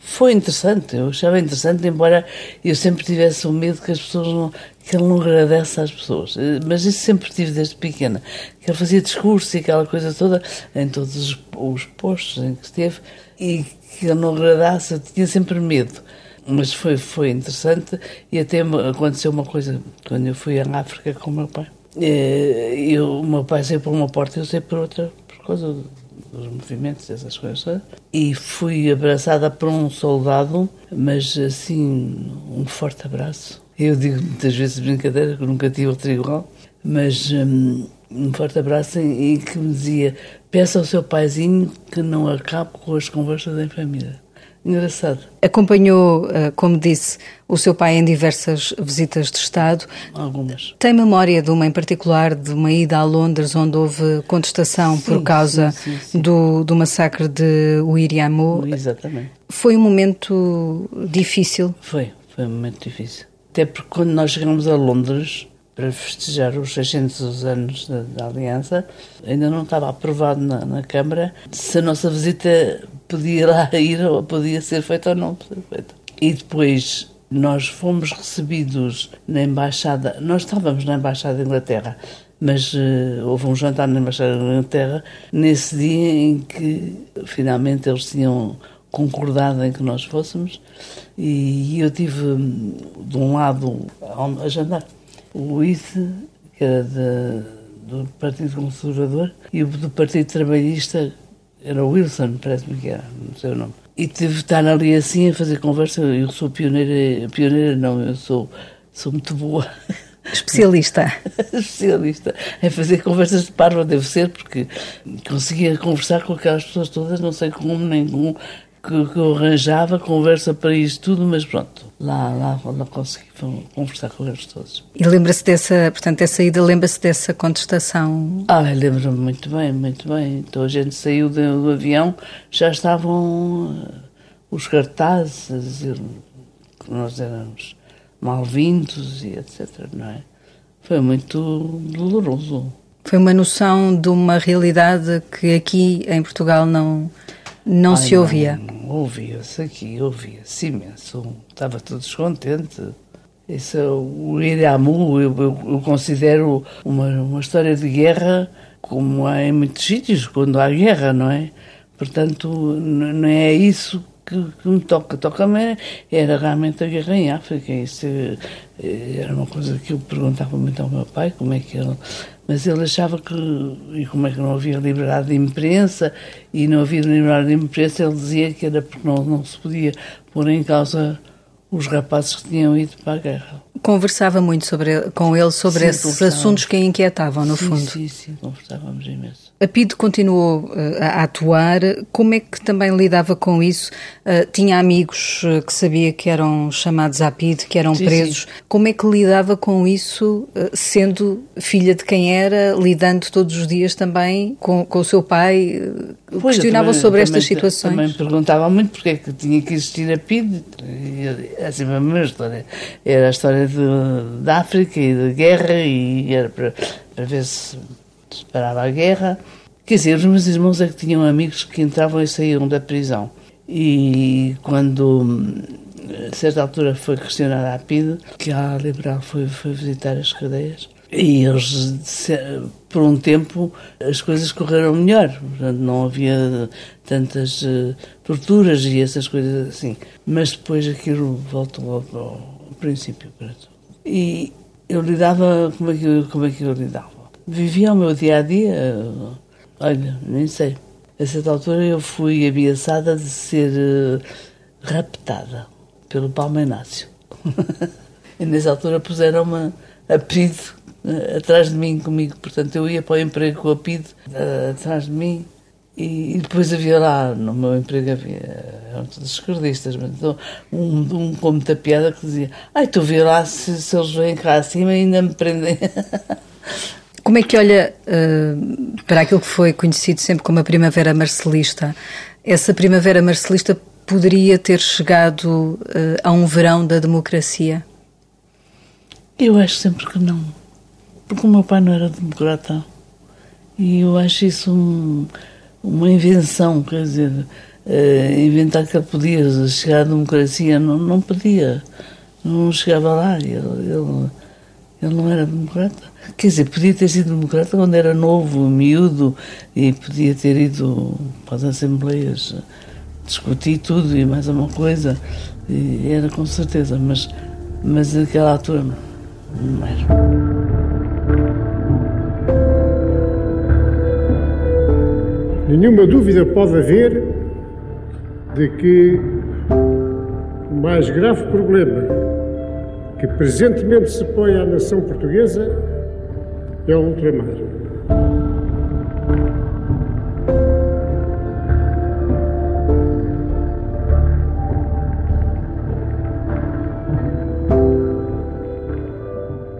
foi 0.00 0.32
interessante, 0.32 0.96
eu 0.96 1.08
achava 1.08 1.38
interessante, 1.38 1.86
embora 1.86 2.26
eu 2.64 2.74
sempre 2.76 3.04
tivesse 3.04 3.46
o 3.46 3.52
medo 3.52 3.80
que 3.80 3.90
as 3.90 3.98
pessoas 3.98 4.28
não, 4.28 4.52
que 4.84 4.96
ele 4.96 5.04
não 5.04 5.20
agradece 5.20 5.80
às 5.80 5.90
pessoas. 5.90 6.36
Eh, 6.36 6.60
mas 6.66 6.84
isso 6.84 7.00
sempre 7.00 7.30
tive 7.32 7.52
desde 7.52 7.74
pequena. 7.74 8.22
Que 8.60 8.70
ele 8.70 8.76
fazia 8.76 9.00
discurso 9.00 9.56
e 9.56 9.60
aquela 9.60 9.86
coisa 9.86 10.12
toda 10.12 10.42
em 10.74 10.88
todos 10.88 11.16
os, 11.16 11.38
os 11.56 11.84
postos 11.84 12.42
em 12.42 12.54
que 12.54 12.64
esteve 12.64 13.00
e 13.40 13.64
que 13.98 14.06
ele 14.06 14.14
não 14.14 14.34
agradasse, 14.34 14.94
eu 14.94 15.00
tinha 15.00 15.26
sempre 15.26 15.58
medo. 15.58 16.02
Mas 16.46 16.74
foi, 16.74 16.98
foi 16.98 17.30
interessante 17.30 17.98
e 18.30 18.38
até 18.38 18.60
aconteceu 18.60 19.30
uma 19.30 19.44
coisa 19.44 19.80
quando 20.06 20.26
eu 20.26 20.34
fui 20.34 20.60
à 20.60 20.64
África 20.78 21.14
com 21.14 21.30
o 21.30 21.34
meu 21.34 21.48
pai. 21.48 21.66
Eh, 21.96 22.74
eu, 22.90 23.20
o 23.20 23.26
meu 23.26 23.44
pai 23.44 23.64
saiu 23.64 23.80
por 23.80 23.90
uma 23.90 24.08
porta 24.08 24.38
e 24.38 24.42
eu 24.42 24.44
saí 24.44 24.60
por 24.60 24.78
outra, 24.78 25.10
por 25.26 25.46
causa 25.46 25.74
dos 26.30 26.46
movimentos, 26.46 27.08
essas 27.08 27.38
coisas. 27.38 27.80
E 28.12 28.34
fui 28.34 28.90
abraçada 28.90 29.50
por 29.50 29.70
um 29.70 29.88
soldado, 29.88 30.68
mas 30.92 31.38
assim, 31.38 32.30
um 32.50 32.66
forte 32.66 33.06
abraço 33.06 33.63
eu 33.78 33.96
digo 33.96 34.22
muitas 34.22 34.54
vezes 34.54 34.78
brincadeira 34.78 35.36
que 35.36 35.44
nunca 35.44 35.68
tive 35.70 35.88
outro 35.88 36.10
igual, 36.10 36.50
mas 36.82 37.30
um, 37.32 37.86
um 38.10 38.32
forte 38.32 38.58
abraço 38.58 39.00
e 39.00 39.38
que 39.38 39.58
me 39.58 39.72
dizia: 39.72 40.14
peça 40.50 40.78
ao 40.78 40.84
seu 40.84 41.02
paizinho 41.02 41.70
que 41.90 42.02
não 42.02 42.28
acabe 42.28 42.70
com 42.72 42.94
as 42.94 43.08
conversas 43.08 43.58
em 43.58 43.68
família. 43.68 44.22
Engraçado. 44.64 45.18
Acompanhou, 45.42 46.26
eh, 46.30 46.50
como 46.56 46.78
disse, 46.78 47.18
o 47.46 47.58
seu 47.58 47.74
pai 47.74 47.96
em 47.96 48.04
diversas 48.04 48.72
visitas 48.80 49.30
de 49.30 49.36
Estado. 49.36 49.84
Algumas. 50.14 50.74
Tem 50.78 50.94
memória 50.94 51.42
de 51.42 51.50
uma 51.50 51.66
em 51.66 51.70
particular, 51.70 52.34
de 52.34 52.50
uma 52.50 52.72
ida 52.72 52.96
a 52.96 53.04
Londres, 53.04 53.54
onde 53.54 53.76
houve 53.76 54.22
contestação 54.26 54.96
sim, 54.96 55.02
por 55.02 55.22
causa 55.22 55.70
sim, 55.70 55.98
sim, 55.98 56.18
do, 56.18 56.64
do 56.64 56.74
massacre 56.74 57.28
de 57.28 57.82
Uiriamu. 57.84 58.66
Exatamente. 58.66 59.32
Foi 59.50 59.76
um 59.76 59.80
momento 59.80 60.88
difícil? 61.10 61.74
Foi, 61.82 62.12
foi 62.34 62.46
um 62.46 62.50
momento 62.50 62.82
difícil. 62.82 63.26
Até 63.54 63.64
porque 63.64 63.88
quando 63.88 64.10
nós 64.10 64.32
chegamos 64.32 64.66
a 64.66 64.74
Londres 64.74 65.46
para 65.76 65.92
festejar 65.92 66.58
os 66.58 66.74
600 66.74 67.44
anos 67.44 67.86
da, 67.86 68.02
da 68.02 68.26
Aliança, 68.26 68.84
ainda 69.24 69.48
não 69.48 69.62
estava 69.62 69.88
aprovado 69.88 70.40
na, 70.40 70.64
na, 70.64 70.82
Câmara 70.82 71.32
se 71.52 71.78
a 71.78 71.82
nossa 71.82 72.10
visita 72.10 72.82
podia 73.06 73.46
lá 73.46 73.70
ir 73.78 74.04
ou 74.04 74.24
podia 74.24 74.60
ser 74.60 74.82
feita 74.82 75.10
ou 75.10 75.14
não 75.14 75.38
ser 75.48 75.56
feita. 75.70 75.94
E 76.20 76.32
depois 76.32 77.08
nós 77.30 77.68
fomos 77.68 78.10
recebidos 78.10 79.12
na 79.28 79.44
Embaixada, 79.44 80.16
nós 80.20 80.42
estávamos 80.42 80.84
na 80.84 80.94
Embaixada 80.94 81.36
da 81.36 81.44
Inglaterra, 81.44 81.96
mas 82.40 82.74
uh, 82.74 83.24
houve 83.24 83.46
um 83.46 83.54
jantar 83.54 83.86
na 83.86 84.00
Embaixada 84.00 84.36
da 84.36 84.42
Inglaterra 84.42 85.04
nesse 85.32 85.76
dia 85.76 86.12
em 86.12 86.40
que 86.40 87.06
finalmente 87.24 87.88
eles 87.88 88.06
tinham 88.06 88.56
concordado 88.94 89.64
em 89.64 89.72
que 89.72 89.82
nós 89.82 90.04
fôssemos 90.04 90.60
e 91.18 91.80
eu 91.80 91.90
tive 91.90 92.36
de 93.06 93.18
um 93.18 93.34
lado 93.34 93.86
a 94.40 94.48
jantar 94.48 94.86
o 95.34 95.54
Luís, 95.54 95.92
que 96.56 96.64
era 96.64 96.84
de, 96.84 97.42
do 97.88 98.08
Partido 98.20 98.54
Conservador, 98.54 99.32
e 99.52 99.64
o 99.64 99.66
do 99.66 99.90
Partido 99.90 100.26
Trabalhista 100.26 101.12
era 101.64 101.84
o 101.84 101.90
Wilson, 101.90 102.36
parece-me 102.40 102.78
que 102.78 102.88
era, 102.88 103.04
não 103.20 103.36
sei 103.36 103.50
o 103.50 103.56
nome. 103.56 103.74
E 103.96 104.06
tive 104.06 104.34
de 104.34 104.40
estar 104.40 104.64
ali 104.64 104.94
assim 104.94 105.30
a 105.30 105.34
fazer 105.34 105.58
conversa. 105.60 106.00
Eu 106.02 106.28
sou 106.30 106.50
pioneira, 106.50 107.28
pioneira 107.30 107.76
não, 107.76 108.00
eu 108.00 108.14
sou, 108.14 108.48
sou 108.92 109.12
muito 109.12 109.34
boa. 109.34 109.66
Especialista. 110.32 111.12
Especialista. 111.52 112.34
Em 112.62 112.70
fazer 112.70 113.02
conversas 113.02 113.46
de 113.46 113.52
parva, 113.52 113.84
deve 113.84 114.06
ser, 114.06 114.30
porque 114.30 114.66
conseguia 115.28 115.76
conversar 115.76 116.24
com 116.24 116.32
aquelas 116.32 116.64
pessoas 116.64 116.88
todas, 116.88 117.20
não 117.20 117.32
sei 117.32 117.50
como, 117.50 117.76
como, 118.10 118.36
que, 118.86 119.06
que 119.06 119.16
eu 119.18 119.34
arranjava 119.34 119.98
conversa 119.98 120.52
para 120.52 120.74
isto 120.74 121.00
tudo, 121.00 121.24
mas 121.24 121.44
pronto, 121.44 121.86
lá, 121.98 122.28
lá, 122.34 122.60
lá 122.64 122.84
consegui 122.84 123.26
conversar 123.74 124.10
com 124.10 124.26
eles 124.26 124.44
todos. 124.46 124.84
E 124.94 125.02
lembra-se 125.06 125.42
dessa, 125.42 125.90
portanto, 125.90 126.20
essa 126.20 126.42
ida, 126.42 126.62
lembra-se 126.62 127.00
dessa 127.00 127.32
contestação? 127.32 128.44
Ah, 128.46 128.60
lembro-me 128.60 129.18
muito 129.18 129.48
bem, 129.48 129.72
muito 129.72 130.06
bem. 130.08 130.38
Então 130.38 130.62
a 130.62 130.68
gente 130.68 130.94
saiu 130.94 131.28
do, 131.28 131.62
do 131.62 131.70
avião, 131.70 132.14
já 132.50 132.70
estavam 132.70 133.70
uh, 133.72 133.94
os 134.50 134.68
cartazes 134.68 135.50
a 135.50 135.56
dizer 135.56 136.00
que 136.78 136.90
nós 136.90 137.18
éramos 137.18 137.76
mal-vindos 138.20 139.24
e 139.24 139.38
etc, 139.38 139.88
não 139.92 140.06
é? 140.06 140.22
Foi 140.82 141.00
muito 141.00 141.80
doloroso. 141.96 142.70
Foi 143.02 143.18
uma 143.18 143.32
noção 143.32 143.98
de 143.98 144.08
uma 144.08 144.38
realidade 144.38 145.22
que 145.40 145.54
aqui 145.54 146.04
em 146.06 146.22
Portugal 146.22 146.66
não 146.66 147.10
não 147.64 147.92
Ai, 147.92 147.96
se 147.96 148.16
ouvia? 148.16 148.60
Ouvia-se 148.86 149.62
aqui, 149.62 150.00
ouvia-se 150.00 150.66
imenso. 150.66 151.36
Estava 151.48 151.80
todo 151.80 152.00
descontente. 152.00 152.82
Isso, 153.48 153.78
o 153.78 154.40
Iramu, 154.40 155.20
eu, 155.20 155.34
eu, 155.36 155.58
eu, 155.66 155.80
considero 155.80 156.64
uma, 156.84 157.08
uma 157.08 157.40
história 157.40 157.76
de 157.76 157.88
guerra 157.88 158.50
como 158.80 159.26
há 159.26 159.42
em 159.42 159.52
muitos 159.52 159.84
sítios, 159.84 160.26
quando 160.26 160.58
há 160.58 160.68
guerra, 160.68 161.12
não 161.12 161.30
é? 161.30 161.50
Portanto, 161.96 162.48
não 162.48 163.28
é 163.28 163.52
isso 163.52 164.02
que, 164.24 164.44
que 164.62 164.68
me 164.68 164.80
toca. 164.80 165.16
Toca-me 165.16 165.76
era 166.10 166.36
realmente 166.38 166.84
a 166.84 166.86
guerra 166.86 167.16
em 167.16 167.30
África. 167.30 167.72
Isso 167.72 168.06
eh, 168.06 169.20
era 169.22 169.34
uma 169.34 169.46
coisa 169.46 169.78
que 169.78 169.92
eu 169.92 169.98
perguntava 169.98 170.56
muito 170.56 170.82
ao 170.82 170.88
meu 170.88 171.06
pai, 171.06 171.32
como 171.36 171.54
é 171.54 171.60
que 171.60 171.78
ele 171.78 171.96
mas 172.46 172.66
ele 172.66 172.82
achava 172.82 173.18
que, 173.18 173.34
e 173.94 174.06
como 174.06 174.26
é 174.26 174.30
que 174.30 174.38
não 174.38 174.52
havia 174.54 174.78
liberdade 174.78 175.28
de 175.28 175.34
imprensa, 175.34 176.12
e 176.52 176.68
não 176.68 176.82
havia 176.82 177.00
liberdade 177.00 177.48
de 177.48 177.54
imprensa, 177.54 178.04
ele 178.04 178.14
dizia 178.14 178.52
que 178.52 178.66
era 178.66 178.82
porque 178.82 179.06
não, 179.06 179.24
não 179.24 179.44
se 179.44 179.56
podia 179.58 179.92
pôr 180.32 180.48
em 180.48 180.62
causa 180.62 181.18
os 181.70 181.86
rapazes 181.86 182.36
que 182.36 182.48
tinham 182.50 182.76
ido 182.76 182.92
para 183.02 183.14
a 183.14 183.18
guerra. 183.18 183.62
Conversava 183.84 184.40
muito 184.40 184.64
sobre, 184.66 185.02
com 185.14 185.36
ele 185.36 185.50
sobre 185.52 185.80
Sim, 185.80 185.86
esses 185.88 186.22
assuntos 186.22 186.64
que 186.64 186.74
a 186.74 186.78
inquietavam, 186.78 187.44
no 187.44 187.54
sim, 187.56 187.66
fundo. 187.68 187.90
Sim, 187.90 188.08
sim, 188.08 188.36
conversávamos 188.40 189.06
imenso. 189.06 189.52
A 189.60 189.68
PIDE 189.68 189.94
continuou 189.94 190.70
eh, 190.74 190.98
a 191.00 191.22
atuar. 191.22 191.80
Como 192.10 192.34
é 192.34 192.40
que 192.40 192.60
também 192.62 192.94
lidava 192.96 193.36
com 193.36 193.62
isso? 193.62 193.90
Eh, 194.24 194.46
tinha 194.50 194.78
amigos 194.78 195.42
eh, 195.44 195.60
que 195.60 195.72
sabia 195.72 196.12
que 196.12 196.28
eram 196.30 196.70
chamados 196.72 197.20
à 197.20 197.30
PIDE, 197.30 197.66
que 197.66 197.78
eram 197.78 197.94
Sim, 197.94 198.06
presos. 198.06 198.46
Como 198.68 198.88
é 198.88 198.92
que 198.92 199.06
lidava 199.06 199.56
com 199.56 199.86
isso, 199.86 200.48
sendo 200.72 201.44
filha 201.58 201.94
de 201.94 202.04
quem 202.04 202.34
era, 202.34 202.72
lidando 202.74 203.30
todos 203.30 203.56
os 203.56 203.66
dias 203.66 203.94
também 203.94 204.56
com, 204.58 204.84
com 204.84 204.98
o 204.98 205.04
seu 205.04 205.22
pai? 205.22 205.80
Pois, 206.40 206.56
Questionava 206.56 206.86
também- 206.88 207.00
sobre 207.00 207.20
estas 207.20 207.44
situações? 207.44 207.94
Também 207.94 208.12
perguntava 208.12 208.68
muito 208.68 208.90
porque 208.90 209.10
é 209.10 209.16
que 209.16 209.32
tinha 209.32 209.62
que 209.62 209.72
existir 209.74 210.10
a 210.12 210.18
PID. 210.18 210.62
E 210.82 211.26
É 211.58 211.70
sempre 211.70 211.94
a 211.94 212.00
mesma 212.00 212.24
história. 212.24 212.66
Era 213.04 213.28
a 213.28 213.30
história 213.30 213.66
de, 213.74 214.42
da 214.42 214.58
África 214.58 215.00
e 215.00 215.14
da 215.14 215.32
guerra 215.32 215.74
e 215.74 216.32
era 216.32 216.48
para, 216.48 216.74
para 217.14 217.24
ver 217.24 217.44
se 217.44 217.78
se 218.34 218.44
parava 218.46 218.82
a 218.82 218.90
guerra. 218.90 219.38
Quer 219.86 219.94
dizer, 219.96 220.16
os 220.16 220.24
meus 220.24 220.46
irmãos 220.46 220.80
é 220.80 220.88
que 220.88 220.94
tinham 220.94 221.22
amigos 221.22 221.64
que 221.64 221.82
entravam 221.82 222.22
e 222.22 222.26
saíam 222.26 222.66
da 222.66 222.80
prisão. 222.80 223.30
E 223.68 224.56
quando, 224.62 225.26
a 226.30 226.34
certa 226.34 226.62
altura, 226.62 226.94
foi 226.94 227.16
questionada 227.16 227.74
a 227.74 227.78
PID, 227.78 228.18
que 228.38 228.50
a 228.50 228.76
Liberal 228.78 229.20
foi, 229.20 229.46
foi 229.46 229.72
visitar 229.72 230.16
as 230.16 230.32
cadeias, 230.32 230.88
e 231.12 231.44
eles, 231.44 231.96
por 232.88 233.02
um 233.02 233.16
tempo, 233.16 233.72
as 234.00 234.20
coisas 234.20 234.50
correram 234.50 234.94
melhor. 234.96 235.40
Não 235.60 236.06
havia 236.06 236.68
tantas 237.06 237.62
eh, 237.62 237.94
torturas 238.24 238.84
e 238.84 239.00
essas 239.00 239.28
coisas 239.28 239.68
assim. 239.68 239.96
Mas 240.26 240.52
depois 240.52 240.88
aquilo 240.88 241.36
voltou 241.36 242.04
ao, 242.12 242.53
ao 242.68 242.74
princípio 242.74 243.30
para 243.38 243.48
tudo. 243.48 243.74
E 244.04 244.52
eu 244.88 245.00
lidava, 245.00 245.72
como 245.76 245.90
é 245.90 245.96
que 245.96 246.04
eu, 246.04 246.26
como 246.28 246.46
é 246.46 246.50
que 246.50 246.62
eu 246.62 246.72
lidava? 246.72 247.10
Vivia 247.46 247.92
o 247.92 247.96
meu 247.96 248.14
dia 248.14 248.38
a 248.38 248.42
dia, 248.42 249.04
olha, 249.80 250.18
nem 250.22 250.46
sei. 250.46 250.76
A 251.18 251.26
certa 251.26 251.50
altura 251.50 251.84
eu 251.84 252.00
fui 252.00 252.46
ameaçada 252.46 253.16
de 253.16 253.28
ser 253.28 253.72
eh, 253.72 254.26
raptada 254.82 255.66
pelo 256.08 256.28
Palma 256.28 256.62
Inácio. 256.62 257.08
e 258.40 258.44
nessa 258.44 258.70
altura 258.70 258.98
puseram-me 258.98 259.72
a 260.08 260.18
PID 260.18 260.54
eh, 261.04 261.36
atrás 261.36 261.70
de 261.70 261.76
mim 261.76 262.00
comigo. 262.00 262.36
Portanto, 262.38 262.74
eu 262.76 262.88
ia 262.88 263.00
para 263.00 263.14
o 263.14 263.18
emprego 263.18 263.62
com 263.62 263.70
a 263.70 263.76
PID 263.76 264.06
eh, 264.32 264.70
atrás 264.72 265.04
de 265.04 265.12
mim. 265.12 265.44
E, 265.96 266.34
e 266.36 266.38
depois 266.38 266.72
havia 266.72 266.98
lá, 266.98 267.34
no 267.34 267.54
meu 267.54 267.76
emprego 267.76 268.10
havia, 268.10 268.82
eram 268.92 269.06
todos 269.06 269.30
esquerdistas, 269.30 269.94
mas 269.94 270.10
então, 270.10 270.36
um, 270.72 271.00
um 271.00 271.34
com 271.36 271.52
muita 271.52 271.76
piada 271.76 272.10
que 272.10 272.26
dizia 272.26 272.50
ai, 272.74 272.86
tu 272.88 273.00
vê 273.00 273.22
lá 273.22 273.44
se, 273.44 273.80
se 273.80 273.96
eles 273.96 274.10
vêm 274.12 274.34
cá 274.34 274.54
acima 274.54 274.92
e 274.92 274.96
ainda 275.02 275.22
me 275.22 275.32
prendem. 275.34 275.78
Como 277.22 277.38
é 277.38 277.42
que 277.42 277.56
olha 277.56 277.94
eh, 278.06 278.54
para 279.06 279.22
aquilo 279.22 279.40
que 279.40 279.46
foi 279.46 279.72
conhecido 279.72 280.20
sempre 280.20 280.42
como 280.44 280.58
a 280.58 280.64
Primavera 280.64 281.14
Marcelista? 281.14 281.96
Essa 282.44 282.74
Primavera 282.74 283.22
Marcelista 283.22 283.74
poderia 284.04 284.58
ter 284.58 284.78
chegado 284.78 285.78
eh, 285.94 286.16
a 286.22 286.30
um 286.30 286.44
verão 286.44 286.86
da 286.86 286.98
democracia? 286.98 287.82
Eu 289.38 289.56
acho 289.56 289.76
sempre 289.76 290.04
que 290.04 290.18
não. 290.18 290.44
Porque 291.26 291.46
o 291.46 291.50
meu 291.50 291.64
pai 291.64 291.80
não 291.80 291.94
era 291.94 292.10
democrata. 292.10 292.84
E 293.78 294.00
eu 294.00 294.18
acho 294.18 294.44
isso 294.44 294.70
um- 294.70 295.26
uma 295.84 296.10
invenção, 296.10 296.82
quer 296.82 297.02
dizer, 297.02 297.46
eh, 297.86 298.42
inventar 298.46 298.86
que 298.86 298.96
ele 298.96 299.04
podia 299.04 299.68
chegar 299.68 300.00
à 300.00 300.04
democracia, 300.04 300.78
não, 300.78 300.96
não 300.96 301.20
podia. 301.20 301.82
Não 302.42 302.72
chegava 302.72 303.14
lá. 303.14 303.36
Ele, 303.36 303.56
ele, 303.56 304.30
ele 305.02 305.14
não 305.14 305.30
era 305.30 305.44
democrata. 305.44 306.02
Quer 306.36 306.48
dizer, 306.48 306.70
podia 306.70 306.94
ter 306.94 307.08
sido 307.08 307.34
democrata 307.34 307.76
quando 307.76 307.94
era 307.94 308.14
novo, 308.14 308.68
miúdo, 308.70 309.36
e 309.76 309.92
podia 309.92 310.34
ter 310.34 310.56
ido 310.56 311.14
para 311.44 311.56
as 311.56 311.64
assembleias 311.64 312.54
discutir 313.26 313.78
tudo 313.78 314.16
e 314.16 314.24
mais 314.24 314.48
uma 314.48 314.68
coisa. 314.68 315.18
E 315.68 316.08
era 316.10 316.30
com 316.30 316.46
certeza, 316.46 316.98
mas, 316.98 317.28
mas 317.82 318.14
naquela 318.14 318.52
altura. 318.52 318.84
Não 319.60 319.86
era. 319.86 320.73
Nenhuma 325.76 326.06
dúvida 326.06 326.46
pode 326.46 326.76
haver 326.76 327.20
de 328.54 328.68
que 328.76 329.20
o 330.70 330.74
mais 330.76 331.10
grave 331.10 331.42
problema 331.48 332.00
que 333.18 333.26
presentemente 333.26 334.08
se 334.08 334.24
põe 334.24 334.54
à 334.54 334.64
nação 334.64 335.00
portuguesa 335.00 335.76
é 336.86 336.94
o 336.94 337.00
ultramar. 337.00 337.73